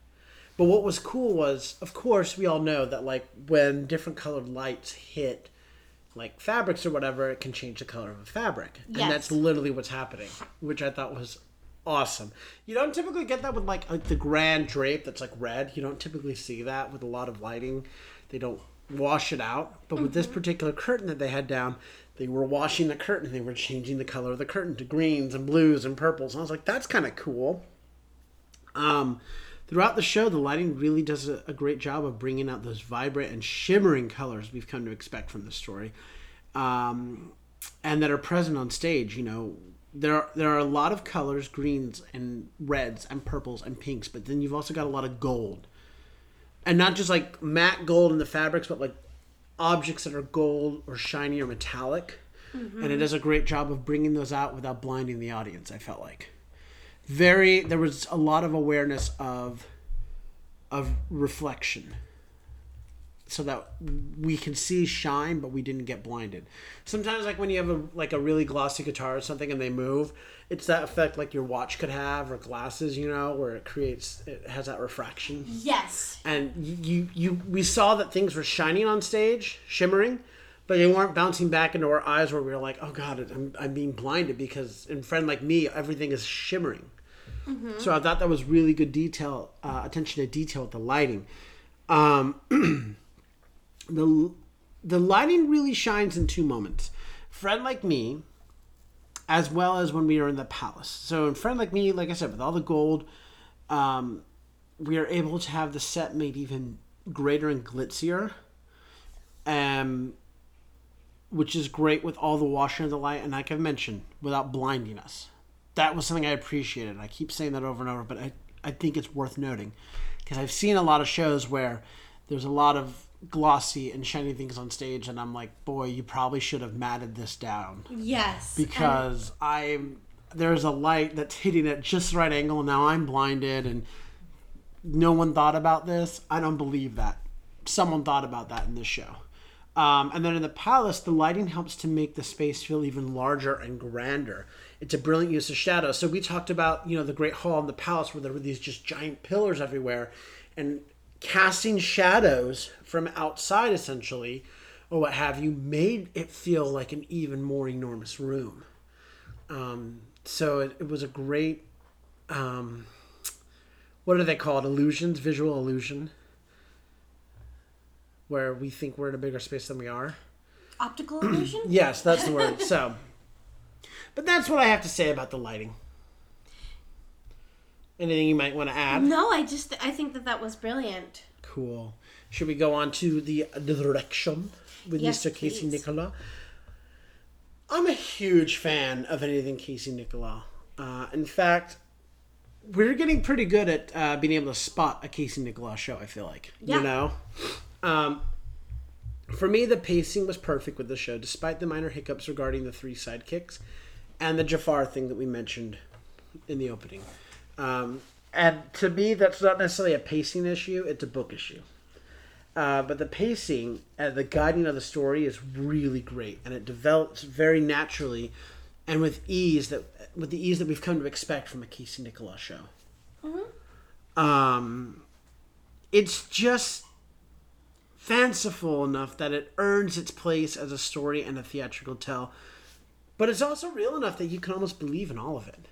[0.57, 4.49] But what was cool was, of course, we all know that like when different colored
[4.49, 5.49] lights hit
[6.15, 8.81] like fabrics or whatever, it can change the color of a fabric.
[8.89, 9.03] Yes.
[9.03, 10.29] And that's literally what's happening,
[10.61, 11.39] which I thought was
[11.87, 12.33] awesome.
[12.67, 15.73] You don't typically get that with like, like the grand drape that's like red.
[15.75, 17.87] You don't typically see that with a lot of lighting.
[18.29, 18.61] They don't
[18.91, 19.89] wash it out.
[19.89, 21.77] But with this particular curtain that they had down,
[22.17, 23.33] they were washing the curtain.
[23.33, 26.35] They were changing the color of the curtain to greens and blues and purples.
[26.35, 27.65] And I was like, that's kind of cool.
[28.75, 29.21] Um,
[29.67, 32.81] throughout the show, the lighting really does a, a great job of bringing out those
[32.81, 35.93] vibrant and shimmering colors we've come to expect from the story,
[36.55, 37.33] um,
[37.83, 39.17] and that are present on stage.
[39.17, 39.57] You know,
[39.95, 44.09] there are, there are a lot of colors, greens and reds and purples and pinks,
[44.09, 45.67] but then you've also got a lot of gold,
[46.65, 48.95] and not just like matte gold in the fabrics, but like
[49.59, 52.19] objects that are gold or shiny or metallic.
[52.53, 52.99] and it mm-hmm.
[52.99, 55.71] does a great job of bringing those out without blinding the audience.
[55.73, 56.31] I felt like
[57.07, 59.67] very there was a lot of awareness of
[60.71, 61.95] of reflection
[63.33, 63.67] so that
[64.21, 66.47] we can see shine but we didn't get blinded.
[66.85, 69.71] Sometimes like when you have a like a really glossy guitar or something and they
[69.71, 70.13] move
[70.51, 74.23] it's that effect like your watch could have or glasses you know where it creates
[74.27, 75.45] it has that refraction.
[75.49, 76.21] Yes.
[76.27, 80.21] and you you we saw that things were shining on stage shimmering
[80.67, 83.55] but they weren't bouncing back into our eyes where we were like oh god i'm,
[83.59, 86.91] I'm being blinded because in friend like me everything is shimmering.
[87.79, 91.27] So i thought that was really good detail uh, attention to detail with the lighting.
[91.89, 92.41] Um,
[93.95, 94.33] the
[94.85, 96.91] the lighting really shines in two moments.
[97.31, 98.23] Friend like me
[99.29, 100.89] as well as when we are in the palace.
[100.89, 103.05] So in friend like me like i said with all the gold
[103.71, 104.23] um,
[104.79, 106.79] we are able to have the set made even
[107.13, 108.33] greater and glitzier
[109.47, 110.15] um,
[111.31, 113.23] which is great with all the washing of the light.
[113.23, 115.29] And like i've mentioned without blinding us.
[115.75, 116.99] That was something i appreciated.
[116.99, 118.33] I keep saying that over and over but i,
[118.63, 119.73] I think it's worth noting.
[120.19, 121.83] Because i've seen a lot of shows where
[122.29, 126.03] there's a lot of glossy and shiny things on stage and i'm like boy you
[126.03, 128.55] probably should have matted this down Yes.
[128.57, 129.99] because I'm
[130.35, 132.61] there's a light that's hitting at just the right angle.
[132.61, 133.85] and Now I'm blinded, and
[134.83, 136.23] no one thought about this.
[136.31, 137.19] I don't believe that.
[137.67, 139.17] Someone thought about that in this show.
[139.77, 143.15] Um, and then in the palace, the lighting helps to make the space feel even
[143.15, 144.47] larger and grander.
[144.81, 145.93] It's a brilliant use of shadow.
[145.93, 148.39] So we talked about you know the great hall in the palace where there were
[148.39, 150.11] these just giant pillars everywhere,
[150.57, 150.81] and
[151.23, 154.45] casting shadows from outside essentially,
[154.91, 158.65] or what have you, made it feel like an even more enormous room.
[159.49, 161.65] Um, so it, it was a great,
[162.29, 162.87] um,
[164.05, 164.65] what do they call it?
[164.65, 166.11] Illusions, visual illusion,
[168.29, 170.17] where we think we're in a bigger space than we are.
[170.81, 171.61] Optical illusion?
[171.69, 172.61] Yes, that's the word.
[172.61, 172.95] so,
[174.15, 175.75] but that's what I have to say about the lighting.
[178.03, 179.05] Anything you might want to add?
[179.05, 181.23] No, I just I think that that was brilliant.
[181.41, 181.95] Cool.
[182.31, 184.51] Should we go on to the direction
[184.89, 185.33] with Yes, Mr.
[185.35, 185.85] Casey please.
[185.85, 186.13] Nicholaw?
[187.71, 190.43] I'm a huge fan of anything Casey Nicholaw.
[190.77, 191.77] Uh, in fact,
[192.75, 195.97] we're getting pretty good at uh, being able to spot a Casey Nicholaw show.
[195.99, 196.79] I feel like Yeah.
[196.79, 197.13] you know.
[197.85, 198.23] Um,
[199.37, 202.73] for me, the pacing was perfect with the show, despite the minor hiccups regarding the
[202.73, 203.61] three sidekicks
[204.21, 205.79] and the Jafar thing that we mentioned
[206.49, 207.03] in the opening.
[207.59, 208.01] Um,
[208.33, 211.63] and to me, that's not necessarily a pacing issue; it's a book issue.
[212.55, 216.65] Uh, but the pacing and the guiding of the story is really great, and it
[216.65, 218.33] develops very naturally
[218.87, 219.85] and with ease that
[220.15, 222.61] with the ease that we've come to expect from a Casey Nicholaw show.
[224.17, 225.03] Um,
[225.91, 226.85] it's just
[227.97, 232.33] fanciful enough that it earns its place as a story and a theatrical tell,
[233.17, 235.69] but it's also real enough that you can almost believe in all of it.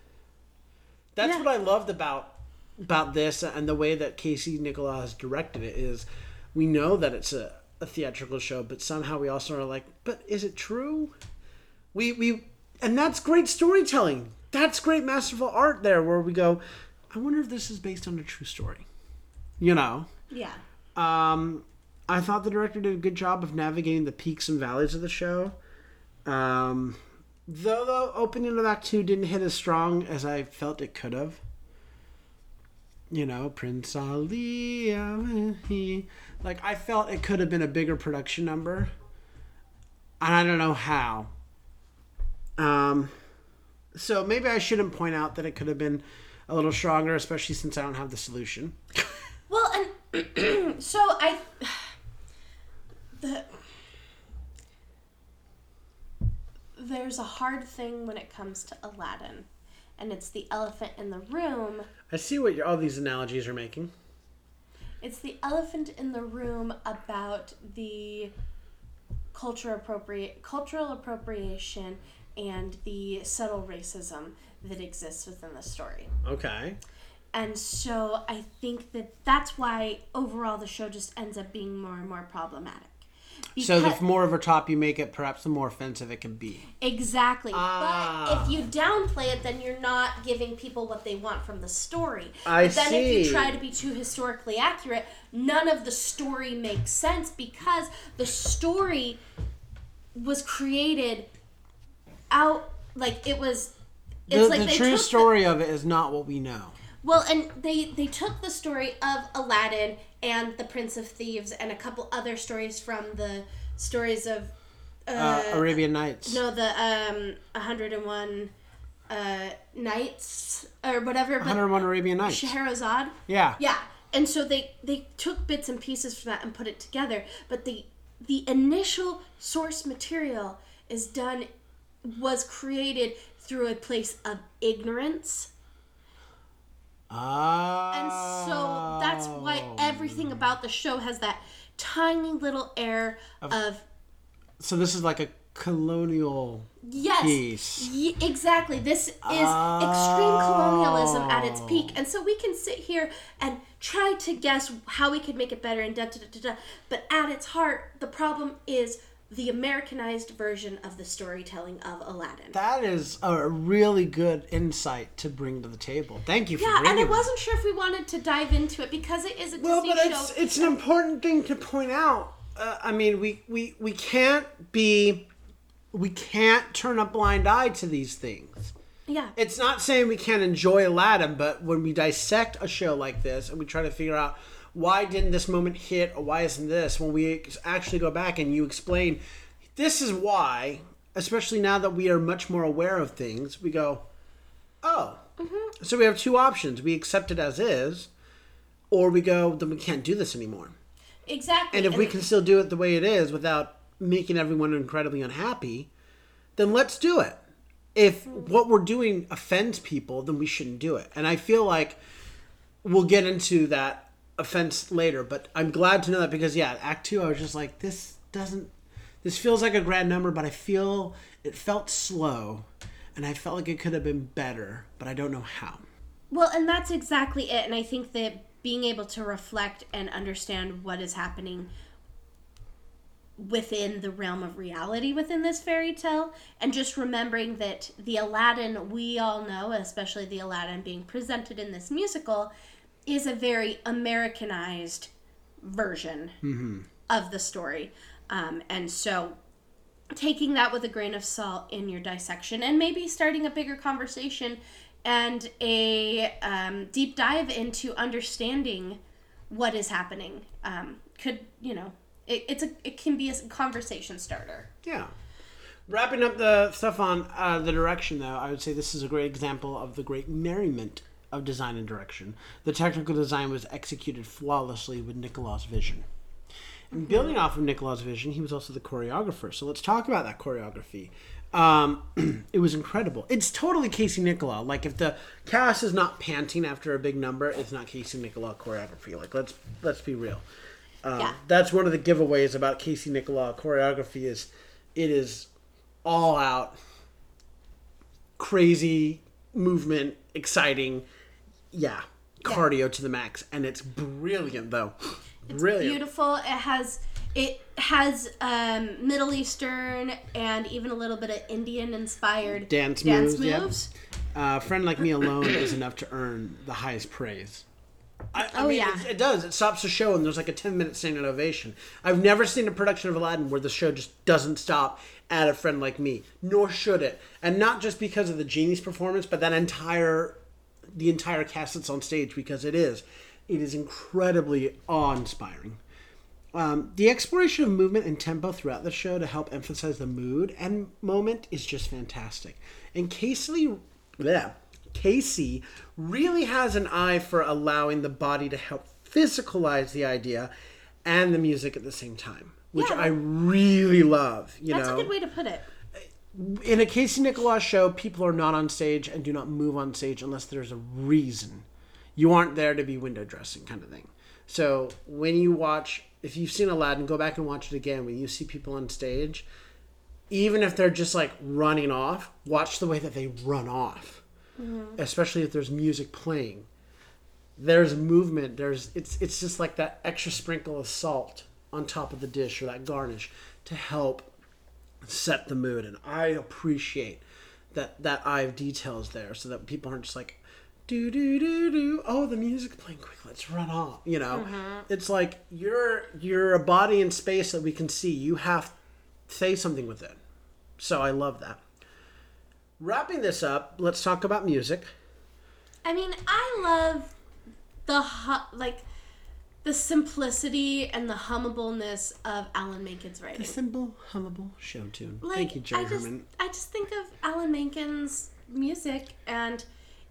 [1.21, 1.45] That's Yeah.
[1.45, 2.35] what I loved about
[2.81, 6.07] about this and the way that Casey Nicholaw has directed it is
[6.55, 10.23] we know that it's a, a theatrical show, but somehow we also are like, but
[10.27, 11.13] is it true?
[11.93, 12.45] We we
[12.81, 14.33] and that's great storytelling.
[14.51, 16.61] That's great masterful art there where we go,
[17.15, 18.87] I wonder if this is based on a true story.
[19.59, 20.07] You know?
[20.31, 20.53] Yeah.
[20.97, 21.65] Um,
[22.09, 25.03] I thought the director did a good job of navigating the peaks and valleys of
[25.03, 25.53] the show.
[26.25, 26.97] Um,
[27.53, 31.13] though the opening of Act Two didn't hit as strong as I felt it could
[31.13, 31.41] have.
[33.11, 34.97] You know, Prince Ali,
[35.69, 36.07] he,
[36.45, 38.89] like I felt it could have been a bigger production number,
[40.21, 41.27] and I don't know how.
[42.57, 43.11] Um,
[43.97, 46.03] so maybe I shouldn't point out that it could have been
[46.49, 48.75] a little stronger, especially since I don't have the solution.
[49.49, 51.39] Well, and so I
[53.21, 53.45] the
[56.81, 59.45] there's a hard thing when it comes to Aladdin,
[59.99, 61.83] and it's the elephant in the room.
[62.11, 63.93] I see what all these analogies are making.
[65.03, 68.31] It's the elephant in the room about the
[69.33, 71.97] culture appropriate cultural appropriation
[72.37, 74.33] and the subtle racism
[74.65, 76.09] that exists within the story.
[76.27, 76.77] Okay.
[77.33, 81.95] And so I think that that's why overall the show just ends up being more
[81.95, 82.90] and more problematic.
[83.59, 86.35] So the Because- more over top you make it, perhaps the more offensive it can
[86.37, 86.65] be.
[86.81, 87.53] Exactly.
[87.55, 88.27] Ah.
[88.29, 91.69] But if you downplay it, then you're not giving people what they want from the
[91.69, 92.33] story.
[92.47, 96.55] I but then if you try to be too historically accurate, none of the story
[96.55, 99.19] makes sense because the story
[100.15, 101.27] was created
[102.31, 103.75] out like it was
[104.29, 106.67] it's The, like the true took story of it is not what we know.
[107.03, 111.71] well, and they they took the story of Aladdin and the Prince of Thieves and
[111.71, 113.45] a couple other stories from the
[113.77, 114.49] stories of
[115.09, 116.35] uh, Arabian Nights.
[116.35, 118.51] No, the um 101
[119.09, 121.39] uh nights or whatever.
[121.39, 122.37] But 101 Arabian Nights.
[122.37, 123.09] Scheherazade.
[123.27, 123.55] Yeah.
[123.59, 123.79] Yeah,
[124.13, 127.25] and so they they took bits and pieces from that and put it together.
[127.49, 127.85] But the
[128.27, 130.59] the initial source material
[130.89, 131.47] is done
[132.19, 135.53] was created through a place of ignorance.
[137.11, 138.11] And
[138.47, 139.77] so that's why oh.
[139.79, 141.41] everything about the show has that
[141.77, 143.81] tiny little air of,
[144.61, 147.91] So this is like a colonial yes, piece.
[148.21, 148.79] exactly.
[148.79, 151.95] This is extreme colonialism at its peak, oh.
[151.97, 155.63] and so we can sit here and try to guess how we could make it
[155.63, 156.51] better and da da da da.
[156.51, 156.57] da.
[156.89, 159.01] But at its heart, the problem is
[159.31, 162.53] the Americanized version of the storytelling of Aladdin.
[162.53, 166.21] That is a really good insight to bring to the table.
[166.27, 168.91] Thank you for yeah, and I wasn't sure if we wanted to dive into it
[168.91, 170.21] because it is a Well, Disney but show.
[170.23, 172.35] it's it's an important thing to point out.
[172.57, 175.29] Uh, I mean, we, we we can't be
[175.93, 178.73] we can't turn a blind eye to these things.
[179.07, 179.29] yeah.
[179.37, 183.49] It's not saying we can't enjoy Aladdin, but when we dissect a show like this
[183.49, 184.37] and we try to figure out
[184.73, 188.55] why didn't this moment hit or why isn't this, when we actually go back and
[188.55, 189.21] you explain
[189.77, 190.81] this is why,
[191.15, 194.03] especially now that we are much more aware of things, we go,
[194.83, 195.85] oh, mm-hmm.
[195.85, 198.09] so we have two options: we accept it as is,
[198.91, 200.71] or we go, then we can't do this anymore.
[201.27, 201.79] Exactly.
[201.79, 205.23] And if we can still do it the way it is without making everyone incredibly
[205.23, 205.91] unhappy,
[206.57, 207.37] then let's do it.
[207.95, 208.53] If mm-hmm.
[208.53, 211.11] what we're doing offends people, then we shouldn't do it.
[211.15, 211.97] And I feel like
[212.83, 214.10] we'll get into that
[214.41, 217.55] offense later, but I'm glad to know that because yeah, Act 2 I was just
[217.55, 218.71] like this doesn't
[219.23, 221.15] this feels like a grand number, but I feel
[221.45, 222.65] it felt slow
[223.15, 225.79] and I felt like it could have been better, but I don't know how.
[226.31, 227.65] Well, and that's exactly it.
[227.65, 231.69] And I think that being able to reflect and understand what is happening
[233.49, 238.91] within the realm of reality within this fairy tale, and just remembering that the Aladdin
[238.91, 242.53] we all know, especially the Aladdin being presented in this musical,
[243.07, 245.09] is a very Americanized
[245.63, 246.31] version
[247.09, 247.93] of the story.
[248.29, 249.33] Um, and so
[250.15, 253.77] taking that with a grain of salt in your dissection and maybe starting a bigger
[253.77, 254.59] conversation
[255.05, 258.99] and a um, deep dive into understanding
[259.49, 261.93] what is happening um, could you know
[262.27, 265.07] it, it's a it can be a conversation starter Yeah.
[265.89, 269.09] Wrapping up the stuff on uh, the direction, though, I would say this is a
[269.09, 272.35] great example of the great merriment of design and direction.
[272.65, 276.05] The technical design was executed flawlessly with Nicholaw's vision.
[276.91, 279.55] And building off of Nicholaw's vision, he was also the choreographer.
[279.55, 281.11] So let's talk about that choreography.
[281.53, 282.03] Um,
[282.53, 283.27] it was incredible.
[283.29, 284.67] It's totally Casey Nicholaw.
[284.67, 285.17] Like if the
[285.47, 289.17] cast is not panting after a big number, it's not Casey Nicholaw choreography.
[289.17, 290.41] Like let's let's be real.
[291.03, 291.33] Um, Yeah.
[291.49, 294.53] That's one of the giveaways about Casey Nicholaw choreography is
[294.95, 295.47] it is
[296.05, 296.77] all out,
[298.39, 299.21] crazy
[299.55, 301.05] movement, exciting,
[301.73, 302.01] yeah,
[302.45, 304.93] cardio to the max, and it's brilliant though.
[305.49, 305.91] brilliant.
[305.91, 307.01] beautiful it has
[307.35, 313.41] it has um, middle eastern and even a little bit of indian inspired Dance moves,
[313.45, 313.69] yeah.
[314.37, 317.65] Uh, friend like me alone is enough to earn the highest praise.
[318.35, 319.01] I, I Oh, mean, yeah.
[319.01, 319.43] it, it does.
[319.45, 321.75] It stops the show and there's like a 10 minute standing ovation.
[322.05, 325.01] I've never seen a production of Aladdin where the show just doesn't stop
[325.31, 327.21] at a friend like me, nor should it.
[327.43, 330.37] And not just because of the genie's performance, but that entire,
[330.97, 333.03] the entire cast that's on stage because it is.
[333.49, 335.79] It is incredibly awe-inspiring.
[336.53, 340.55] Um, the exploration of movement and tempo throughout the show to help emphasize the mood
[340.59, 342.59] and moment is just fantastic.
[342.95, 343.77] And Casey,
[344.19, 344.53] yeah,
[344.93, 345.63] Casey
[345.97, 350.51] really has an eye for allowing the body to help physicalize the idea
[351.05, 352.97] and the music at the same time, which Yeah.
[352.97, 354.57] I really love.
[354.61, 355.61] You that's know, a good way to put it
[356.63, 359.95] in a Casey Nicholaw's show, people are not on stage and do not move on
[359.95, 361.65] stage unless there's a reason.
[362.15, 364.09] You aren't there to be window dressing, kind of thing.
[364.47, 368.05] So when you watch, if you've seen Aladdin, go back and watch it again.
[368.05, 369.47] When you see people on stage,
[370.29, 374.23] even if they're just like running off, watch the way that they run off.
[374.61, 375.01] Mm-hmm.
[375.01, 376.67] Especially if there's music playing.
[377.59, 378.57] There's movement.
[378.57, 382.63] There's it's it's just like that extra sprinkle of salt on top of the dish
[382.63, 383.31] or that garnish
[383.67, 384.23] to help
[385.07, 387.21] set the mood and i appreciate
[387.75, 390.41] that that eye of details there so that people aren't just like
[390.87, 394.45] do do do do oh the music's playing quick let's run off you know?
[394.45, 394.93] Mm-hmm.
[394.93, 398.11] It's like you're you're a body in space that we can see.
[398.11, 400.17] You have to say something with it.
[400.79, 401.61] So i love that.
[402.81, 404.85] Wrapping this up let's talk about music.
[405.85, 407.15] I mean, I love
[407.87, 408.79] the hu- like
[409.65, 415.19] the simplicity and the hummableness of Alan Menken's A The simple, hummable show tune.
[415.23, 416.25] Like, Thank you, Jerry I just, Herman.
[416.39, 419.65] I just think of Alan Menken's music, and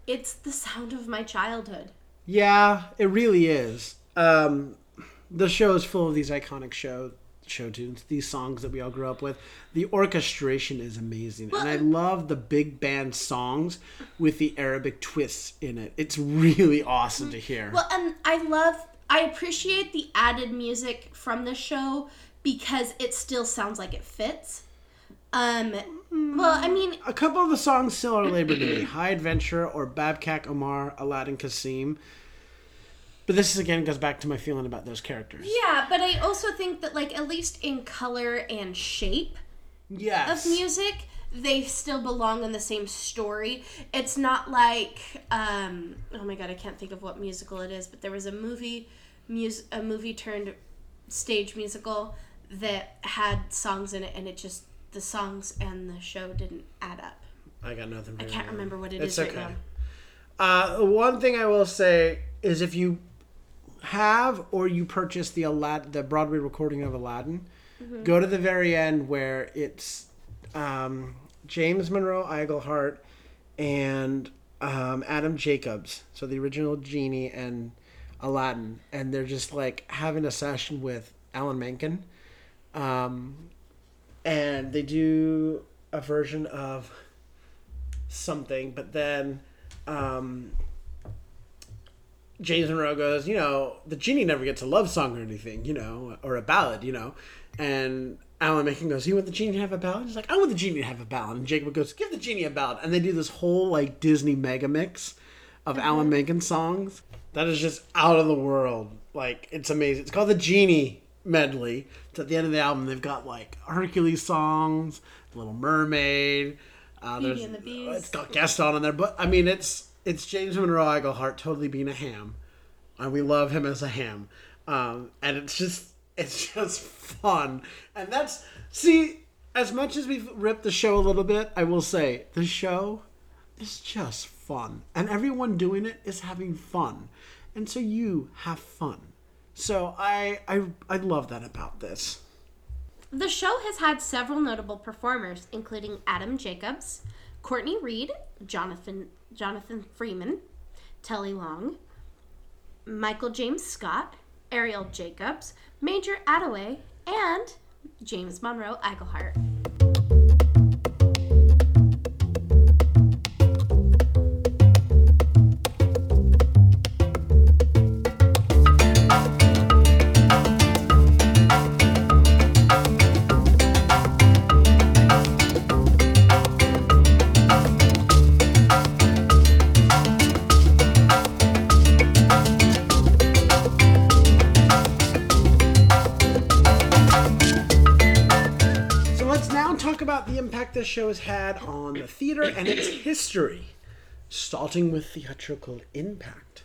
[0.06, 1.90] it's the sound of my childhood.
[2.26, 3.96] Yeah, it really is.
[4.16, 4.76] Um,
[5.30, 7.12] the show is full of these iconic show
[7.46, 9.36] show tunes, these songs that we all grew up with.
[9.74, 13.80] The orchestration is amazing, and I love the big band songs
[14.20, 15.92] with the Arabic twists in it.
[15.96, 17.72] It's really awesome to hear.
[17.74, 18.76] Well, and I love,
[19.10, 22.08] I appreciate the added music from the show
[22.42, 24.62] because it still sounds like it fits.
[25.32, 25.72] Um,
[26.10, 28.82] well, I mean, A couple of the songs still are labor to me.
[28.96, 31.98] High Adventure or Babkak Omar, Aladdin Kassim.
[33.26, 35.46] But this is again goes back to my feeling about those characters.
[35.62, 39.36] yeah, but I also think that, like, at least in color and shape
[39.88, 40.44] Yes.
[40.46, 40.94] of music,
[41.32, 43.62] they still belong in the same story.
[43.94, 44.98] It's not like,
[45.30, 48.26] um, oh my god, I can't think of what musical it is, but there was
[48.26, 48.88] a movie,
[49.30, 50.52] mus- a movie turned
[51.08, 52.14] stage musical
[52.50, 57.00] that had songs in it, and it just the songs and the show didn't add
[57.00, 57.20] up.
[57.62, 58.16] I got nothing.
[58.18, 59.50] I can't remember what it It's is right now.
[60.38, 62.98] Uh, one thing I will say is if you
[63.82, 67.46] have or you purchase the Alad- the Broadway recording of Aladdin,
[67.82, 68.02] Mm-hmm.
[68.02, 70.04] go to the very end where it's
[70.54, 71.14] um,
[71.46, 72.98] James Monroe Iglehart
[73.58, 77.72] and um, Adam Jacobs, so the original genie and
[78.22, 82.02] Aladdin, and they're just like having a session with Alan Menken,
[82.74, 83.36] um,
[84.24, 85.62] and they do
[85.92, 86.90] a version of
[88.08, 89.40] something, but then
[89.86, 90.52] um,
[92.40, 95.74] James Monroe goes, you know, the genie never gets a love song or anything, you
[95.74, 97.14] know, or a ballad, you know,
[97.58, 100.06] and Alan Menken goes, you want the genie to have a ballad?
[100.06, 102.16] He's like, I want the genie to have a ballad, and Jacob goes, give the
[102.16, 105.14] genie a ballad, and they do this whole like Disney mega mix
[105.66, 107.02] of Alan Menken songs
[107.32, 108.90] that is just out of the world.
[109.14, 110.02] Like it's amazing.
[110.02, 111.86] It's called the Genie medley.
[112.10, 112.86] It's at the end of the album.
[112.86, 115.00] They've got like Hercules songs,
[115.34, 116.58] Little Mermaid.
[117.02, 117.98] Uh, Beauty and the Beast.
[117.98, 121.68] It's got Gaston on in there, but I mean, it's it's James Monroe Iglehart totally
[121.68, 122.34] being a ham,
[122.98, 124.28] and we love him as a ham.
[124.66, 127.62] Um, and it's just it's just fun,
[127.94, 129.20] and that's see
[129.54, 133.02] as much as we've ripped the show a little bit, I will say the show
[133.58, 137.08] is just fun, and everyone doing it is having fun,
[137.54, 138.98] and so you have fun.
[139.54, 142.20] So I I I love that about this.
[143.12, 147.02] The show has had several notable performers, including Adam Jacobs,
[147.42, 148.10] Courtney Reed,
[148.44, 150.40] Jonathan Jonathan Freeman,
[151.00, 151.76] Telly Leung,
[152.84, 154.16] Michael James Scott,
[154.50, 157.54] Arielle Jacobs, Major Attaway, and
[158.02, 159.36] James Monroe Iglehart.
[190.80, 193.66] This show has had on the theater and its history,
[194.30, 196.62] starting with theatrical impact.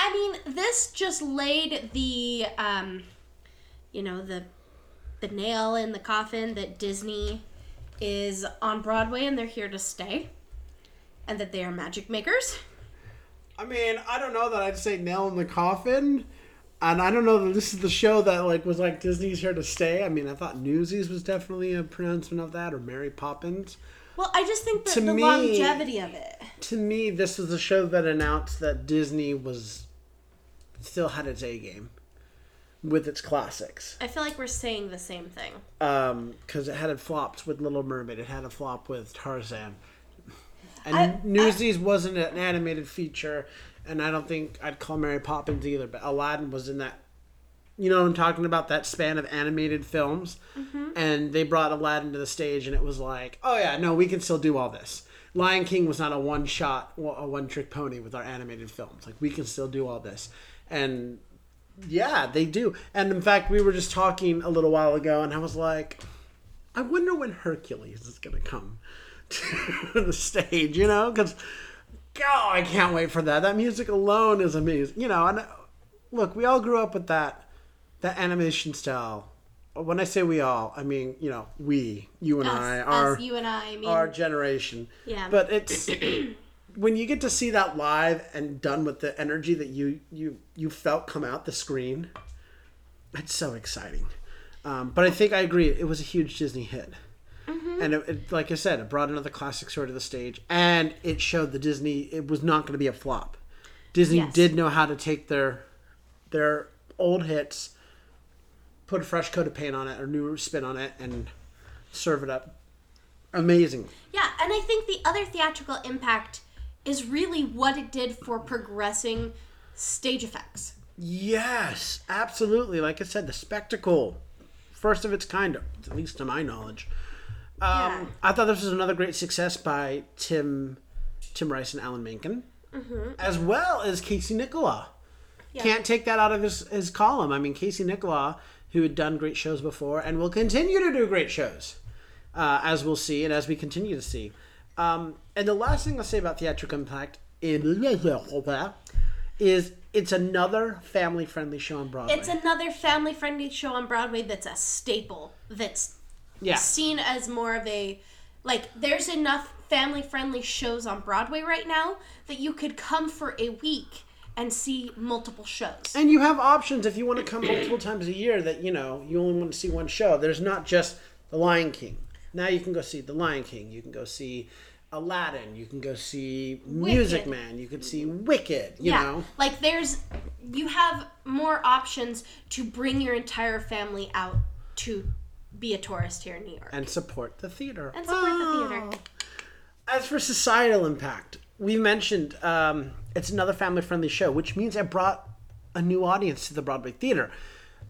[0.00, 3.04] I mean, this just laid the, um,
[3.92, 4.42] you know, the
[5.20, 7.44] the nail in the coffin that Disney
[8.00, 10.30] is on Broadway and they're here to stay,
[11.28, 12.58] and that they are magic makers.
[13.56, 16.24] I mean, I don't know that I'd say nail in the coffin,
[16.92, 19.52] and I don't know that this is the show that like was like Disney's here
[19.54, 20.04] to stay.
[20.04, 23.76] I mean, I thought Newsies was definitely a pronouncement of that, or Mary Poppins.
[24.16, 26.40] Well, I just think that To the me- longevity of it.
[26.62, 29.86] To me, this was the show that announced that Disney was
[30.80, 31.90] still had its A game
[32.82, 33.96] with its classics.
[34.00, 35.52] I feel like we're saying the same thing.
[35.80, 38.18] Um, because it had it flopped with Little Mermaid.
[38.18, 39.74] It had a flop with Tarzan.
[40.84, 43.46] And I- Newsies wasn't an animated feature,
[43.86, 45.86] and I don't think I'd call Mary Poppins either.
[45.86, 47.00] But Aladdin was in that.
[47.76, 48.68] You know what I'm talking about?
[48.68, 50.90] That span of animated films, mm-hmm.
[50.94, 54.06] and they brought Aladdin to the stage, and it was like, oh yeah, no, we
[54.06, 55.02] can still do all this.
[55.34, 59.06] Lion King was not a one shot, a one trick pony with our animated films.
[59.06, 60.28] Like we can still do all this,
[60.70, 61.18] and
[61.88, 62.74] yeah, they do.
[62.92, 66.00] And in fact, we were just talking a little while ago, and I was like,
[66.74, 68.78] I wonder when Hercules is going to come
[69.28, 71.10] to the stage, you know?
[71.10, 71.34] Because,
[72.14, 73.42] God, I can't wait for that.
[73.42, 75.00] That music alone is amazing.
[75.00, 75.46] You know, and uh,
[76.12, 77.44] look, we all grew up with that
[78.00, 79.30] that animation style.
[79.74, 82.86] When I say we all, I mean, you know, we, you and Us, I, us,
[82.86, 83.72] our, you and I.
[83.72, 84.86] I mean, our generation.
[85.04, 85.28] Yeah.
[85.28, 85.90] But it's
[86.76, 90.38] when you get to see that live and done with the energy that you you
[90.54, 92.10] you felt come out the screen,
[93.14, 94.06] it's so exciting.
[94.64, 95.68] Um, but I think I agree.
[95.68, 96.92] It was a huge Disney hit,
[97.46, 97.82] Mm-hmm.
[97.82, 100.94] and it, it, like I said, it brought another classic story to the stage, and
[101.02, 103.36] it showed the Disney it was not going to be a flop.
[103.92, 104.32] Disney Yes.
[104.32, 105.64] did know how to take their
[106.30, 106.68] their
[106.98, 107.70] old hits,
[108.86, 111.28] put a fresh coat of paint on it, or new spin on it, and
[111.92, 112.56] serve it up.
[113.32, 113.88] Amazing.
[114.12, 116.40] Yeah, and I think the other theatrical impact
[116.84, 119.32] is really what it did for progressing
[119.74, 120.74] stage effects.
[120.96, 122.80] Yes, absolutely.
[122.80, 124.18] Like I said, the spectacle,
[124.72, 126.88] first of its kind, at least to my knowledge.
[127.64, 128.06] Um, Yeah.
[128.22, 130.76] I thought this was another great success by Tim,
[131.34, 132.42] Tim Rice and Alan Menken,
[133.18, 134.86] as well as Casey Nicholaw.
[135.58, 137.32] Can't take that out of his, his column.
[137.32, 138.36] I mean, Casey Nicholaw,
[138.72, 141.76] who had done great shows before and will continue to do great shows,
[142.34, 144.32] uh, as we'll see and as we continue to see.
[144.76, 147.18] Um, and the last thing I'll say about theatrical impact
[149.38, 152.14] is it's another family friendly show on Broadway.
[152.14, 155.94] It's another family friendly show on Broadway that's a staple, that's
[156.44, 156.56] yeah.
[156.56, 158.00] seen as more of a
[158.42, 163.34] like there's enough family friendly shows on Broadway right now that you could come for
[163.38, 164.04] a week
[164.36, 165.94] and see multiple shows.
[165.94, 168.72] And you have options if you want to come multiple times a year that, you
[168.72, 170.18] know, you only want to see one show.
[170.18, 170.96] There's not just
[171.30, 171.96] The Lion King.
[172.32, 173.70] Now you can go see The Lion King.
[173.70, 174.48] You can go see
[174.92, 175.54] Aladdin.
[175.56, 177.30] You can go see Music Wicked.
[177.30, 177.58] Man.
[177.58, 179.24] You could see Wicked, you yeah, know.
[179.38, 179.98] like there's
[180.52, 184.36] you have more options to bring your entire family out
[184.76, 185.04] to
[185.58, 187.92] be a tourist here in New York And support the theater.
[187.94, 189.02] and support the theater.
[189.86, 194.90] As for societal impact, we mentioned um, it's another family friendly show, which means it
[194.90, 195.28] brought
[195.74, 197.30] a new audience to the Broadway theater.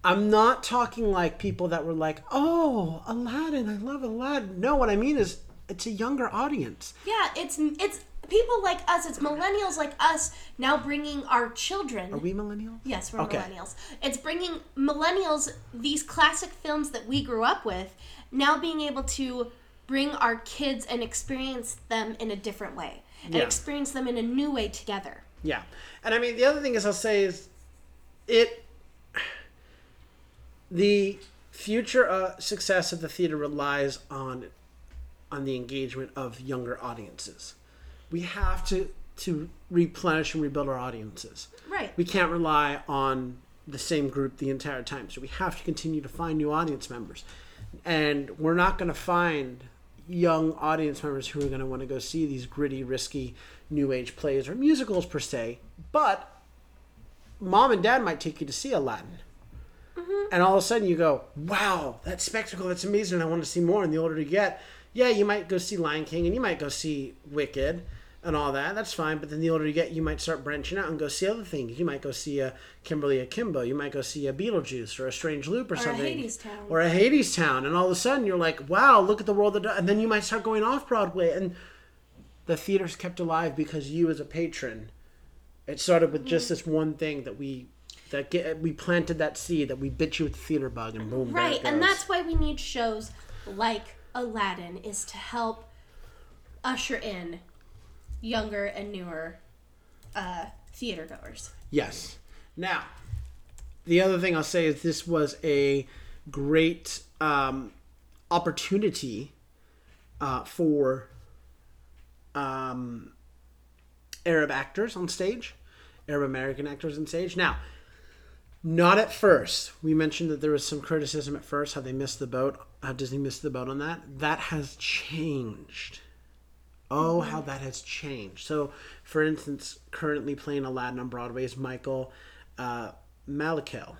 [0.02, 4.60] I'm not talking like people that were like, oh, Aladdin, I love Aladdin.
[4.60, 5.38] No, what I mean is
[5.68, 6.92] it's a younger audience.
[7.06, 9.06] Yeah, it's it's people like us.
[9.06, 12.12] It's millennials like us now bringing our children.
[12.12, 12.78] Are we millennials?
[12.84, 13.38] Yes, we're Okay.
[13.38, 13.74] millennials.
[14.02, 17.94] It's bringing millennials these classic films that we grew up with,
[18.30, 19.52] now being able to
[19.86, 23.42] bring our kids and experience them in a different way and Yeah.
[23.42, 25.22] experience them in a new way together.
[25.42, 25.62] Yeah.
[26.02, 27.48] And I mean, the other thing is, I'll say is
[28.26, 28.64] it,
[30.70, 31.18] the
[31.50, 34.46] future uh, success of the theater relies on
[35.30, 37.54] on the engagement of younger audiences.
[38.14, 41.48] We have to to replenish and rebuild our audiences.
[41.68, 41.92] Right.
[41.96, 45.10] We can't rely on the same group the entire time.
[45.10, 47.24] So we have to continue to find new audience members.
[47.84, 49.64] And we're not going to find
[50.08, 53.34] young audience members who are going to want to go see these gritty, risky
[53.68, 55.58] new age plays or musicals per se.
[55.90, 56.40] But
[57.40, 59.18] mom and dad might take you to see Aladdin.
[59.96, 60.28] Mm-hmm.
[60.30, 63.20] And all of a sudden you go, wow, that spectacle, that's amazing.
[63.20, 63.82] I want to see more.
[63.82, 64.62] And the older you get,
[64.92, 67.82] yeah, you might go see Lion King and you might go see Wicked
[68.24, 68.74] and all that.
[68.74, 69.18] That's fine.
[69.18, 71.44] But then the older you get, you might start branching out and go see other
[71.44, 71.78] things.
[71.78, 73.60] You might go see a Kimberly Akimbo.
[73.60, 76.18] You might go see a Beetlejuice or a Strange Loop or, a something.
[76.18, 76.70] Hadestown.
[76.70, 77.66] Or a Hadestown.
[77.66, 79.54] And all of a sudden you're like, wow, look at the world.
[79.54, 81.32] That and then you might start going off Broadway.
[81.32, 81.54] And
[82.46, 84.90] the theater's kept alive because you as a patron.
[85.66, 87.68] It started with just this one thing that we
[88.10, 91.10] that get we planted that seed that we bit you with the theater bug and
[91.10, 93.12] boom Right, and that's why we need shows
[93.46, 95.68] like Aladdin is to help
[96.62, 97.40] usher in
[98.24, 99.36] younger and newer
[100.16, 101.50] uh, theater goers.
[101.70, 102.18] Yes.
[102.56, 102.84] Now,
[103.84, 105.86] the other thing I'll say is this was a
[106.30, 107.72] great um,
[108.30, 109.32] opportunity
[110.20, 111.08] uh, for
[112.34, 113.12] um,
[114.24, 115.54] Arab actors on stage,
[116.08, 117.36] Arab American actors on stage.
[117.36, 117.56] Now,
[118.62, 119.72] not at first.
[119.82, 122.94] We mentioned that there was some criticism at first, how they missed the boat, how
[122.94, 124.00] Disney missed the boat on that.
[124.18, 126.00] That has changed.
[126.90, 128.46] Oh, how that has changed.
[128.46, 128.72] So,
[129.02, 132.12] for instance, currently playing Aladdin on Broadway is Michael
[132.58, 132.92] uh,
[133.28, 133.96] Maliakel,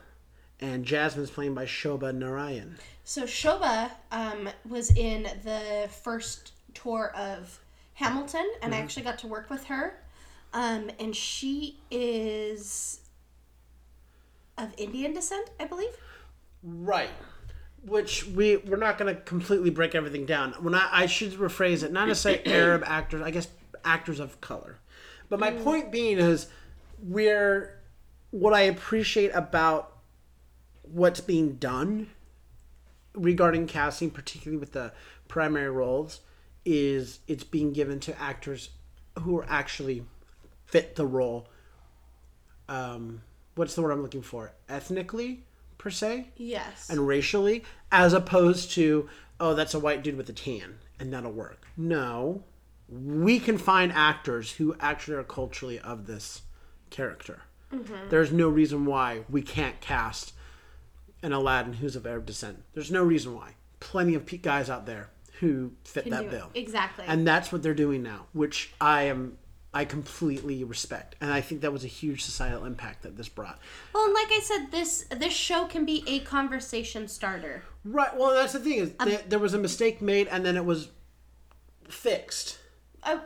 [0.61, 2.77] and Jasmine's playing by Shoba Narayan.
[3.05, 7.59] So Shoba um, was in the first tour of
[7.95, 9.99] Hamilton, and I actually got to work with her.
[10.53, 13.01] Um, and she is
[14.57, 15.97] of Indian descent, I believe.
[16.63, 17.11] Right.
[17.87, 20.53] Which we we're not going to completely break everything down.
[20.61, 23.49] When I, I should rephrase it, not necessarily Arab actors, I guess
[23.85, 24.79] actors of color.
[25.29, 26.47] But my point being is,
[27.03, 27.81] we're
[28.31, 29.97] what I appreciate about
[30.83, 32.09] what's being done
[33.15, 34.93] regarding casting, particularly with the
[35.29, 36.21] primary roles,
[36.65, 38.71] is it's being given to actors
[39.21, 40.05] who are actually
[40.67, 41.49] fit the role.
[42.69, 43.23] Um,
[43.55, 44.53] what's the word I'm looking for?
[44.69, 45.45] Ethnically,
[45.85, 46.89] per se Yes.
[46.89, 47.63] and racially,
[47.93, 49.07] as opposed to,
[49.39, 51.67] oh, that's a white dude with a tan and that'll work.
[51.77, 52.43] No,
[52.89, 56.41] we can find actors who actually are culturally of this
[56.89, 57.43] character.
[57.71, 58.09] Mm-hmm.
[58.09, 60.33] There's no reason why we can't cast
[61.23, 62.63] an Aladdin who's of Arab descent.
[62.73, 63.57] There's no reason why.
[63.81, 65.11] Plenty of guys out there
[65.41, 66.31] who fit Can that it.
[66.31, 66.51] bill.
[66.55, 67.05] Exactly.
[67.07, 69.37] And that's what they're doing now, which I am
[69.75, 71.17] I completely respect.
[71.21, 73.59] And I think that was a huge societal impact that this brought.
[73.93, 77.63] well, and like I said, this this show can be a conversation starter.
[77.85, 78.17] Right.
[78.17, 80.89] Well, that's the thing is Um, there, was a mistake made and then it was
[81.89, 82.59] fixed.
[83.03, 83.19] Uh,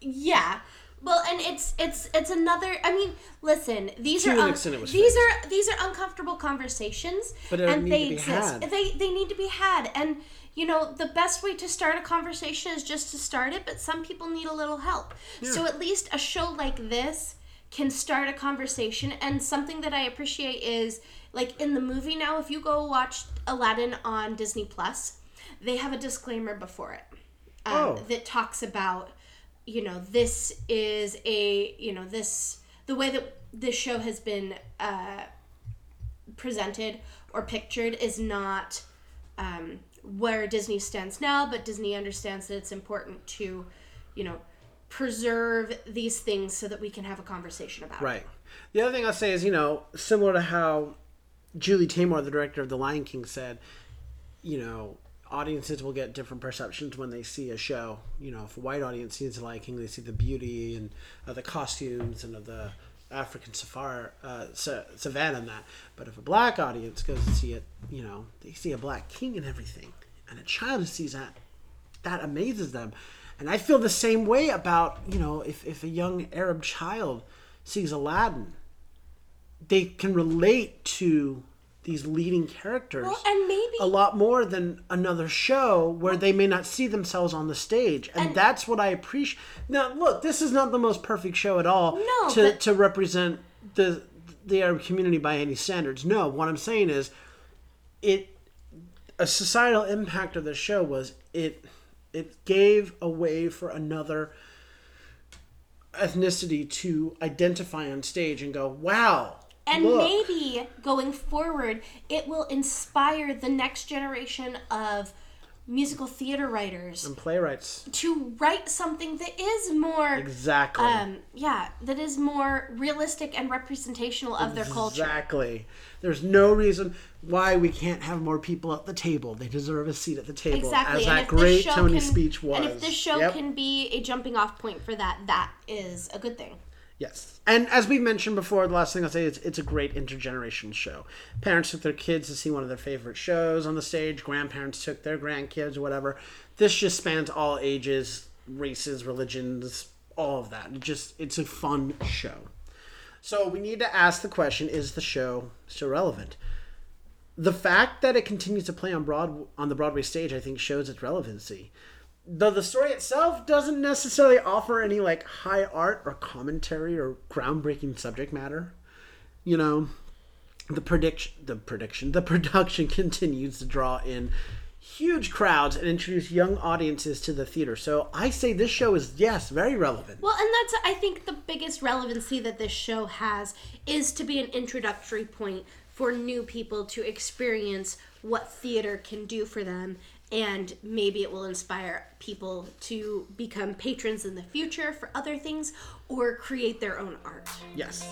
[0.00, 0.60] yeah.
[1.02, 2.76] Well, and it's it's it's another.
[2.84, 3.90] I mean, listen.
[3.98, 5.46] These To are un- extent it was these fixed.
[5.46, 8.28] are these are uncomfortable conversations, But they and they exist.
[8.60, 8.70] had.
[8.70, 10.16] They they need to be had, and
[10.54, 13.62] you know the best way to start a conversation is just to start it.
[13.66, 15.14] But some people need a little help.
[15.42, 17.36] So at least a show like this
[17.70, 19.12] can start a conversation.
[19.20, 21.00] And something that I appreciate is
[21.32, 22.38] like in the movie now.
[22.40, 25.18] If you go watch Aladdin on Disney Plus,
[25.60, 27.04] they have a disclaimer before it
[27.64, 27.94] um, Oh.
[28.08, 29.10] that talks about
[29.66, 34.54] you know this is a you know this the way that this show has been
[34.80, 35.20] uh,
[36.36, 36.98] presented
[37.32, 38.82] or pictured is not
[39.38, 43.66] um, where Disney stands now, but Disney understands that it's important to
[44.14, 44.40] you know
[44.90, 48.04] preserve these things so that we can have a conversation about it.
[48.04, 48.26] Right.
[48.72, 50.96] The other thing I'll say is, you know, similar to how
[51.56, 53.58] Julie Taymor, the director of The Lion King, said,
[54.42, 54.98] you know,
[55.30, 58.00] audiences will get different perceptions when they see a show.
[58.20, 60.90] You know, if a white audience sees The Lion King, they see the beauty and
[61.26, 62.72] of the costumes and of the
[63.10, 65.64] African safari, uh, sa- savannah and that.
[65.96, 69.08] But if a black audience goes to see it, you know, they see a black
[69.08, 69.92] king and everything.
[70.28, 71.36] And a child sees that,
[72.02, 72.92] that amazes them.
[73.38, 77.22] And I feel the same way about, you know, if, if a young Arab child
[77.64, 78.52] sees Aladdin,
[79.66, 81.42] they can relate to
[81.84, 86.46] these leading characters Well, and maybe a lot more than another show where they may
[86.46, 88.10] not see themselves on the stage.
[88.14, 89.40] And, And- that's what I appreciate.
[89.68, 92.74] Now, look, this is not the most perfect show at all No, to, but- to
[92.74, 93.40] represent
[93.74, 94.02] the
[94.44, 96.04] the Arab community by any standards.
[96.04, 97.10] No, what I'm saying is
[98.02, 98.28] it
[99.18, 101.64] a societal impact of the show was it
[102.12, 104.32] it gave a way for another
[105.94, 109.39] ethnicity to identify on stage and go, "Wow."
[109.70, 115.12] And look." maybe going forward, it will inspire the next generation of
[115.66, 121.96] musical theater writers and playwrights to write something that is more, exactly um, yeah, that
[121.98, 125.02] is more realistic and representational of their culture.
[125.02, 125.66] Exactly.
[126.00, 129.34] There's no reason why we can't have more people at the table.
[129.34, 130.58] They deserve a seat at the table.
[130.58, 131.02] Exactly.
[131.02, 132.56] As and that great Tony can, speech was.
[132.56, 133.34] And if this show Yep.
[133.34, 136.56] can be a jumping off point for that, that is a good thing.
[137.00, 137.40] Yes.
[137.46, 140.74] And as we've mentioned before, the last thing I'll say is it's a great intergenerational
[140.74, 141.06] show.
[141.40, 144.84] Parents took their kids to see one of their favorite shows on the stage, grandparents
[144.84, 146.18] took their grandkids, whatever.
[146.58, 150.72] This just spans all ages, races, religions, all of that.
[150.74, 152.48] It just it's a fun show.
[153.22, 156.36] So we need to ask the question, is the show still relevant?
[157.38, 160.58] The fact that it continues to play on Broad on the Broadway stage, I think,
[160.58, 161.72] shows its relevancy
[162.26, 167.98] though the story itself doesn't necessarily offer any like high art or commentary or groundbreaking
[167.98, 168.72] subject matter
[169.44, 169.88] you know?
[170.68, 174.30] The prediction the prediction the production continues to draw in
[174.78, 177.74] huge crowds and introduce young audiences to the theater.
[177.76, 180.22] So i say this show is yes very relevant.
[180.22, 183.54] Well, and that's I think the biggest relevancy that this show has
[183.86, 189.44] is to be an introductory point for new people to experience what theater can do
[189.44, 189.96] for them
[190.32, 195.72] and maybe it will inspire people to become patrons in the future for other things
[196.08, 197.48] or create their own art.
[197.74, 198.06] yes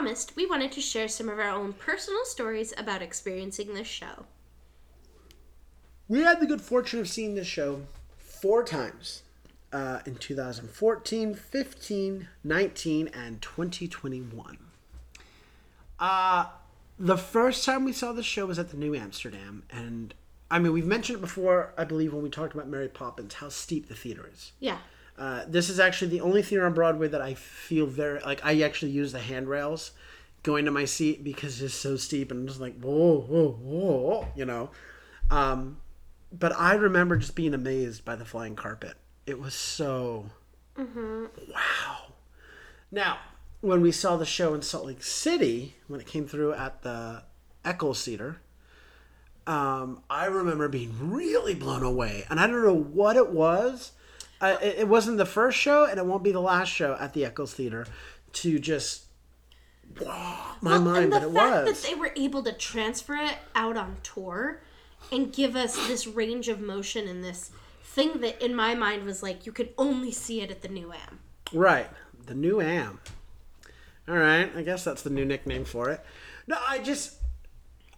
[0.00, 4.24] promised, we wanted to share some of our own personal stories about experiencing this show.
[6.08, 7.82] We had the good fortune of seeing this show
[8.16, 9.24] four times
[9.74, 14.56] uh, in 2014, 15, 19, and 2021.
[15.98, 16.46] Uh,
[16.98, 20.14] the first time we saw the show was at the New Amsterdam, and
[20.50, 23.50] I mean, we've mentioned it before, I believe, when we talked about Mary Poppins, how
[23.50, 24.52] steep the theater is.
[24.60, 24.78] Yeah.
[25.20, 28.40] Uh, this is actually the only theater on Broadway that I feel very like.
[28.42, 29.92] I actually use the handrails
[30.42, 34.28] going to my seat because it's so steep and I'm just like whoa, whoa, whoa,
[34.34, 34.70] you know.
[35.30, 35.76] Um,
[36.32, 38.94] but I remember just being amazed by the flying carpet.
[39.26, 40.30] It was so
[40.76, 42.14] wow.
[42.90, 43.18] Now,
[43.60, 47.24] when we saw the show in Salt Lake City, when it came through at the
[47.62, 48.40] Eccles Theater,
[49.46, 52.24] um, I remember being really blown away.
[52.30, 53.92] And I don't know what it was.
[54.40, 57.12] Uh, it, it wasn't the first show, and it won't be the last show at
[57.12, 57.86] the Eccles Theater
[58.34, 59.04] to just
[60.00, 61.82] my Well, mind, and but it fact was.
[61.82, 64.62] that they were able to transfer it out on tour
[65.12, 67.50] and give us this range of motion and this
[67.82, 70.92] thing that in my mind was like you could only see it at the new
[70.92, 71.18] am.
[71.52, 71.88] Right.
[72.26, 73.00] The new Am.
[74.08, 74.50] All right.
[74.54, 76.00] I guess that's the new nickname for it.
[76.46, 77.16] No, I just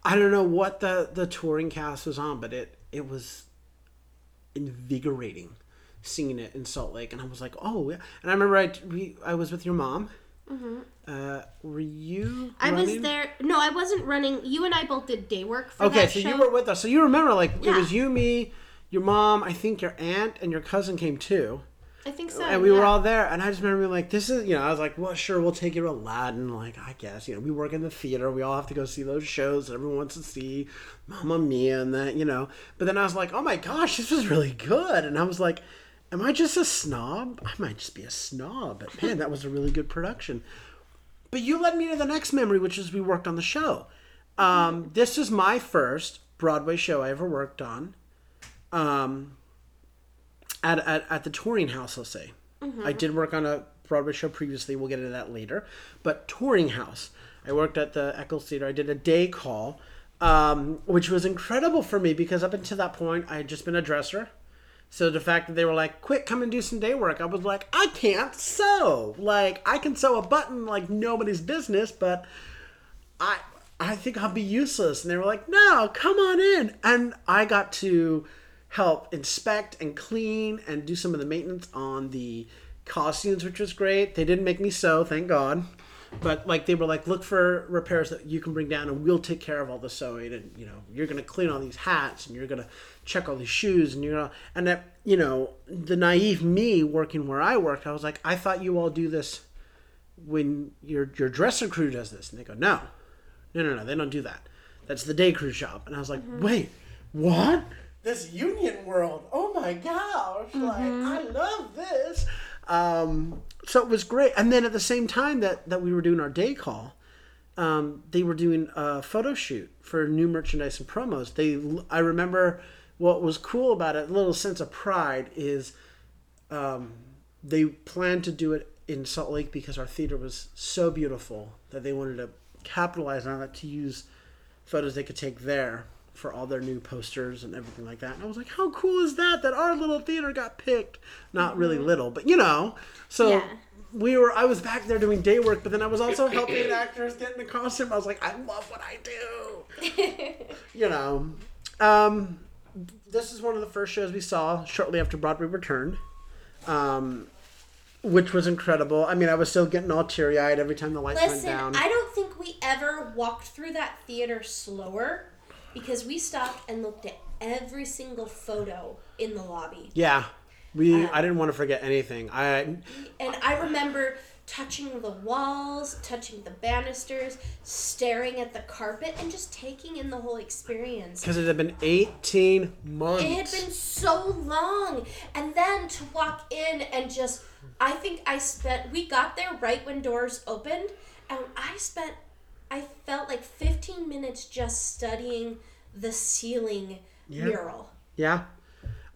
[0.05, 3.45] I don't know what the the touring cast was on, but it it was
[4.55, 5.57] invigorating
[6.03, 7.97] seeing it in Salt Lake, and I was like, oh yeah.
[8.23, 10.11] And I remember I we, I was with your mom.
[11.09, 12.27] Uh, were you?
[12.27, 12.49] Mm-hmm.
[12.61, 13.31] I was there.
[13.41, 14.41] No, I wasn't running.
[14.45, 16.29] You and I both did day work for Okay, so show.
[16.29, 16.81] you were with us.
[16.81, 18.53] So you remember, like, it was you, me,
[18.91, 21.63] your mom, I think your aunt, and your cousin came too.
[22.05, 22.43] I think so.
[22.43, 24.63] and we were all there and i just remember being like this is you know
[24.63, 27.41] i was like well sure we'll take you to aladdin like i guess you know
[27.41, 29.99] we work in the theater we all have to go see those shows that everyone
[29.99, 30.67] wants to see
[31.07, 34.11] Mamma mia and that you know but then i was like oh my gosh this
[34.11, 35.63] was really good and i was like
[36.13, 39.45] am i just a snob i might just be a snob but man that was
[39.45, 40.43] a really good production
[41.31, 43.87] but you led me to the next memory which is we worked on the show
[44.39, 47.95] um, this is my first broadway show i ever worked on
[48.73, 49.37] um,
[50.63, 52.33] at, at, at the touring house, I'll say.
[52.85, 54.77] I did work on a Broadway show previously.
[54.77, 55.67] We'll get into that later.
[56.03, 57.11] But touring house.
[57.47, 58.67] I worked at the Eccles Theater.
[58.67, 59.81] I did a day call,
[60.21, 63.75] um, which was incredible for me because up until that point, I had just been
[63.75, 64.29] a dresser.
[64.95, 67.25] So the fact that they were like, "Quick, come and do some day work," I
[67.25, 69.15] was like, "I can't sew.
[69.17, 72.27] Like, I can sew a button like nobody's business, but
[73.19, 73.39] I
[73.81, 77.47] I think I'll be useless." And they were like, "No, come on in." And I
[77.47, 78.27] got to
[78.69, 82.47] help inspect and clean and do some of the maintenance on the
[82.85, 84.15] costumes, which was great.
[84.15, 85.65] They didn't make me sew, thank God.
[86.21, 89.19] But like they were like, look for repairs that you can bring down, and we'll
[89.19, 90.33] take care of all the sewing.
[90.33, 92.69] And you know, you're gonna clean all these hats, and you're gonna
[93.05, 97.27] check all these shoes, and you're gonna, and that you know, the naive me working
[97.27, 99.43] where I worked, I was like, I thought you all do this
[100.25, 102.81] when your your dresser crew does this, and they go, no,
[103.55, 104.49] no, no, no, they don't do that.
[104.87, 105.83] That's the day crew job.
[105.87, 106.71] And I was like, wait,
[107.13, 107.65] what?
[108.03, 109.25] This union world?
[109.33, 110.55] Oh my gosh!
[110.55, 112.27] Like I love this.
[112.67, 114.33] Um, so it was great.
[114.37, 116.95] And then at the same time that that we were doing our day call,
[117.57, 121.35] um, they were doing a photo shoot for new merchandise and promos.
[121.35, 121.61] They,
[121.91, 122.61] I remember
[122.99, 124.09] what was cool about it.
[124.09, 125.73] A little sense of pride is
[126.51, 126.93] um,
[127.43, 131.83] they planned to do it in Salt Lake because our theater was so beautiful that
[131.83, 132.31] they wanted to
[132.65, 134.05] capitalize on it to use
[134.65, 138.15] photos they could take there for all their new posters and everything like that.
[138.15, 140.99] And I was like, how cool is that that our little theater got picked?
[141.33, 142.75] Not really little, but you know.
[143.09, 143.45] So Yeah.
[143.93, 146.71] we were I was back there doing day work, but then I was also helping
[146.71, 147.93] actors get in the costume.
[147.93, 150.45] I was like, I love what I do.
[150.79, 151.31] you know.
[151.81, 152.41] Um
[153.07, 155.97] this is one of the first shows we saw shortly after Broadway returned.
[156.67, 157.27] Um
[158.03, 159.07] which was incredible.
[159.07, 161.51] I mean, I was still getting all teary eyed every time the lights went Listen,
[161.51, 161.77] down.
[161.77, 165.27] I don't think we ever walked through that theater slower
[165.75, 169.91] because we stopped and looked at every single photo in the lobby.
[169.95, 170.25] Yeah,
[170.75, 171.05] we.
[171.05, 172.31] Um, I didn't want to forget anything.
[172.31, 172.61] I
[173.21, 179.53] And I remember touching the walls, touching the banisters, staring at the carpet, and just
[179.53, 181.21] taking in the whole experience.
[181.21, 183.23] because it had been eighteen months.
[183.23, 185.07] It had been so long.
[185.35, 187.43] And then to walk in and just,
[187.81, 190.91] I think I spent, we got there right when doors opened,
[191.31, 192.13] and I spent,
[192.73, 195.59] I felt like 15 minutes just studying
[195.95, 197.91] the ceiling mural.
[198.17, 198.45] Yeah,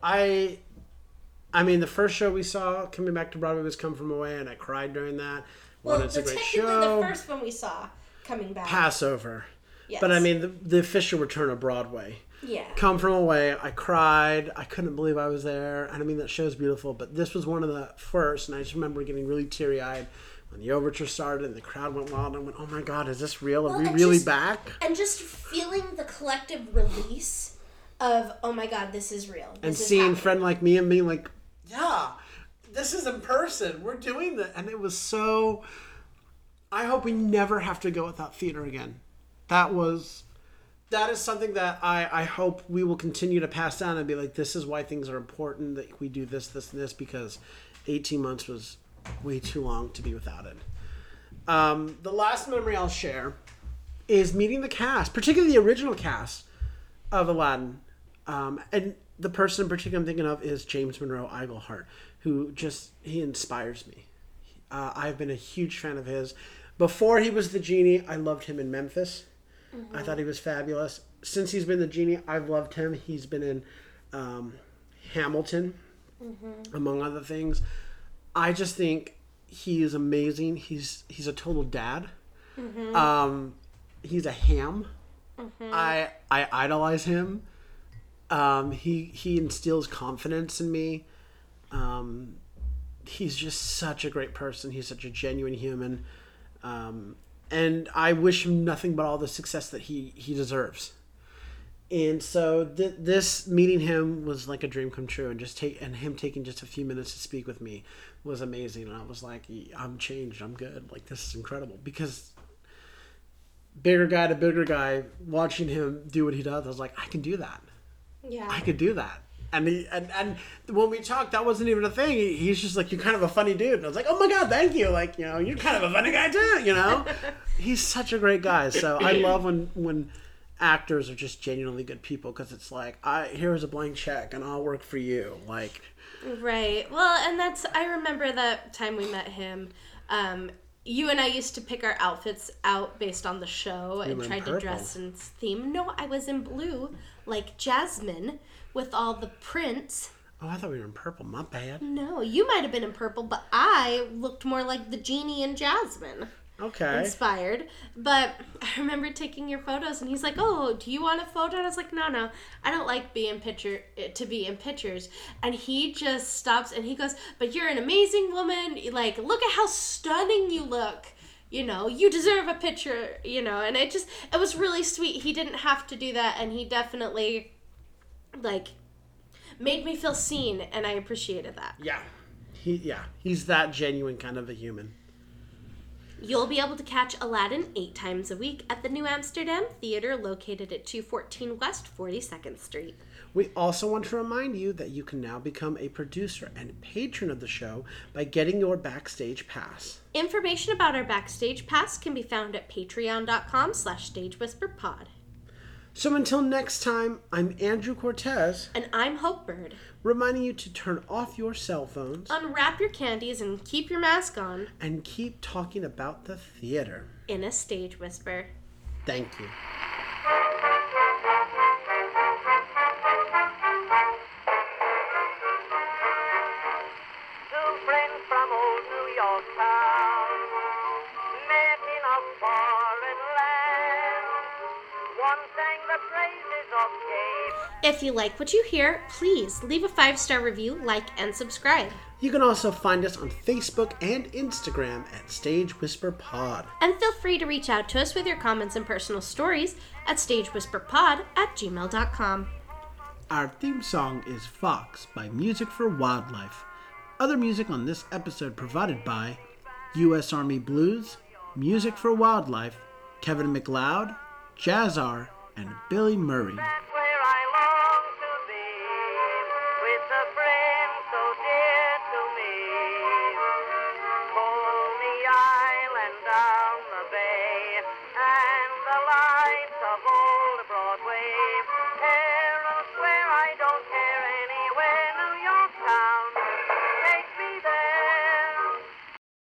[0.02, 0.58] I.
[1.54, 4.38] I mean, the first show we saw coming back to Broadway was "Come From Away,"
[4.38, 5.44] and I cried during that.
[5.82, 6.96] One, Well, it's a great technically show.
[7.00, 7.88] the first one we saw
[8.24, 8.66] coming back.
[8.66, 9.46] Pass Over.
[9.88, 10.00] Yes.
[10.00, 12.16] But I mean, the, the official return of Broadway.
[12.42, 12.64] yeah.
[12.74, 14.50] Come From Away, I cried.
[14.56, 15.84] I couldn't believe I was there.
[15.86, 18.62] And I mean, that show's beautiful, but this was one of the first, and I
[18.62, 20.08] just remember getting really teary eyed
[20.50, 22.34] when the overture started and the crowd went wild.
[22.34, 23.66] And I went, oh my God, is this real?
[23.66, 24.60] Are Well, we really just- back?
[24.80, 27.56] And just feeling the collective release
[28.00, 29.48] of, oh my god, this is real.
[29.54, 30.16] This And is seeing happening.
[30.22, 31.30] friend like me and being like,
[31.66, 32.12] yeah,
[32.72, 33.82] this is in person.
[33.82, 34.52] We're doing that.
[34.54, 35.62] And it was so.
[36.70, 39.00] I hope we never have to go without theater again.
[39.48, 40.24] That was.
[40.90, 44.14] That is something that I, I hope we will continue to pass down and be
[44.14, 47.38] like, this is why things are important that we do this, this, and this because
[47.88, 48.76] 18 months was
[49.22, 50.56] way too long to be without it.
[51.48, 53.34] Um, the last memory I'll share
[54.08, 56.44] is meeting the cast, particularly the original cast
[57.12, 57.80] of Aladdin.
[58.26, 61.86] Um, and the person in particular I'm thinking of is James Monroe Iglehart,
[62.20, 64.06] who just he inspires me.
[64.70, 66.34] Uh, I've been a huge fan of his.
[66.78, 69.24] Before he was the genie, I loved him in Memphis.
[69.94, 71.00] I thought he was fabulous.
[71.22, 72.94] Since he's been the genie, I've loved him.
[72.94, 73.62] He's been in
[74.12, 74.54] um,
[75.14, 75.74] Hamilton,
[76.74, 77.62] among other things.
[78.36, 79.16] I just think
[79.48, 80.56] he is amazing.
[80.56, 82.08] He's he's a total dad.
[82.94, 83.54] Um,
[84.02, 84.86] he's a ham.
[85.60, 87.42] I I idolize him.
[88.30, 91.04] Um, he he instills confidence in me.
[91.72, 92.36] Um,
[93.06, 94.70] he's just such a great person.
[94.70, 96.04] He's such a genuine human,
[96.62, 97.16] um,
[97.50, 100.92] and I wish him nothing but all the success that he he deserves.
[101.90, 105.80] And so th- this meeting him was like a dream come true, and just take
[105.80, 107.84] and him taking just a few minutes to speak with me
[108.24, 108.84] was amazing.
[108.84, 109.42] And I was like,
[109.76, 110.42] I'm changed.
[110.42, 110.90] I'm good.
[110.90, 112.32] Like this is incredible because
[113.82, 117.06] bigger guy to bigger guy, watching him do what he does, I was like, I
[117.06, 117.62] can do that.
[118.22, 118.48] Yeah.
[118.50, 119.22] I could do that.
[119.52, 120.36] And he and, and
[120.68, 122.10] when we talked, that wasn't even a thing.
[122.10, 123.74] He, he's just like, you're kind of a funny dude.
[123.74, 124.88] And I was like, oh my god, thank you.
[124.88, 126.62] Like, you know, you're kind of a funny guy too.
[126.64, 127.04] You know,
[127.58, 128.70] he's such a great guy.
[128.70, 130.10] So I love when when
[130.60, 134.42] actors are just genuinely good people because it's like, I here's a blank check and
[134.44, 135.36] I'll work for you.
[135.46, 135.80] Like,
[136.40, 136.90] Right.
[136.90, 139.68] Well, and that's I remember that time we met him.
[140.08, 140.50] Um,
[140.84, 144.22] you and I used to pick our outfits out based on the show and were
[144.22, 145.72] in tried to dress in theme.
[145.72, 146.94] No, I was in blue,
[147.26, 148.38] like Jasmine,
[148.72, 150.10] with all the prints.
[150.40, 151.26] oh, I thought we were in purple.
[151.26, 151.82] My bad.
[151.82, 155.56] No, you might have been in purple, but I looked more like the genie and
[155.56, 156.28] Jasmine.
[156.60, 156.98] Okay.
[157.00, 157.68] inspired.
[157.96, 161.56] But I remember taking your photos, and he's like, "Oh, do you want a photo?"
[161.56, 162.30] And I was like, "No, no,
[162.64, 165.08] I don't like being picture eh, to be in pictures."
[165.42, 168.78] And he just stops and he goes, "But you're an amazing woman.
[168.92, 171.06] Like, look at how stunning you look."
[171.48, 175.22] You know, you deserve a picture, you know, and it just, it was really sweet.
[175.22, 177.52] He didn't have to do that, and he definitely,
[178.42, 178.68] like,
[179.60, 181.76] made me feel seen, and I appreciated that.
[181.80, 182.00] Yeah.
[182.52, 183.04] He yeah.
[183.18, 184.94] He's that genuine kind of a human.
[186.20, 190.16] You'll be able to catch Aladdin eight times a week at the New Amsterdam Theater
[190.16, 192.96] located at 214 West 42nd Street.
[193.34, 197.30] We also want to remind you that you can now become a producer and patron
[197.30, 197.84] of the show
[198.14, 200.00] by getting your backstage pass.
[200.14, 205.08] Information about our backstage pass can be found at patreon.com slash stagewhisperpod.
[205.92, 209.74] So until next time, I'm Andrew Cortez, And I'm Hope Bird.
[210.02, 214.38] Reminding you to turn off your cell phones Unwrap your candies and keep your mask
[214.38, 217.08] on and keep talking about the theater.
[217.28, 218.46] in a stage whisper.
[219.04, 219.48] Thank you.
[237.86, 241.92] If you like what you hear, please leave a five star review, like, and subscribe.
[242.18, 246.66] You can also find us on Facebook and Instagram at Stage Whisper Pod.
[246.80, 249.76] And feel free to reach out to us with your comments and personal stories
[250.08, 252.48] at stagewhisperpod at gmail.com.
[253.30, 256.64] Our theme song is Fox by Music for Wildlife.
[257.20, 259.38] Other music on this episode provided by
[259.94, 260.32] U.S.
[260.32, 261.18] Army Blues,
[261.54, 262.78] Music for Wildlife,
[263.20, 264.12] Kevin MacLeod,
[264.58, 266.56] Jazzar, and Billy Murray.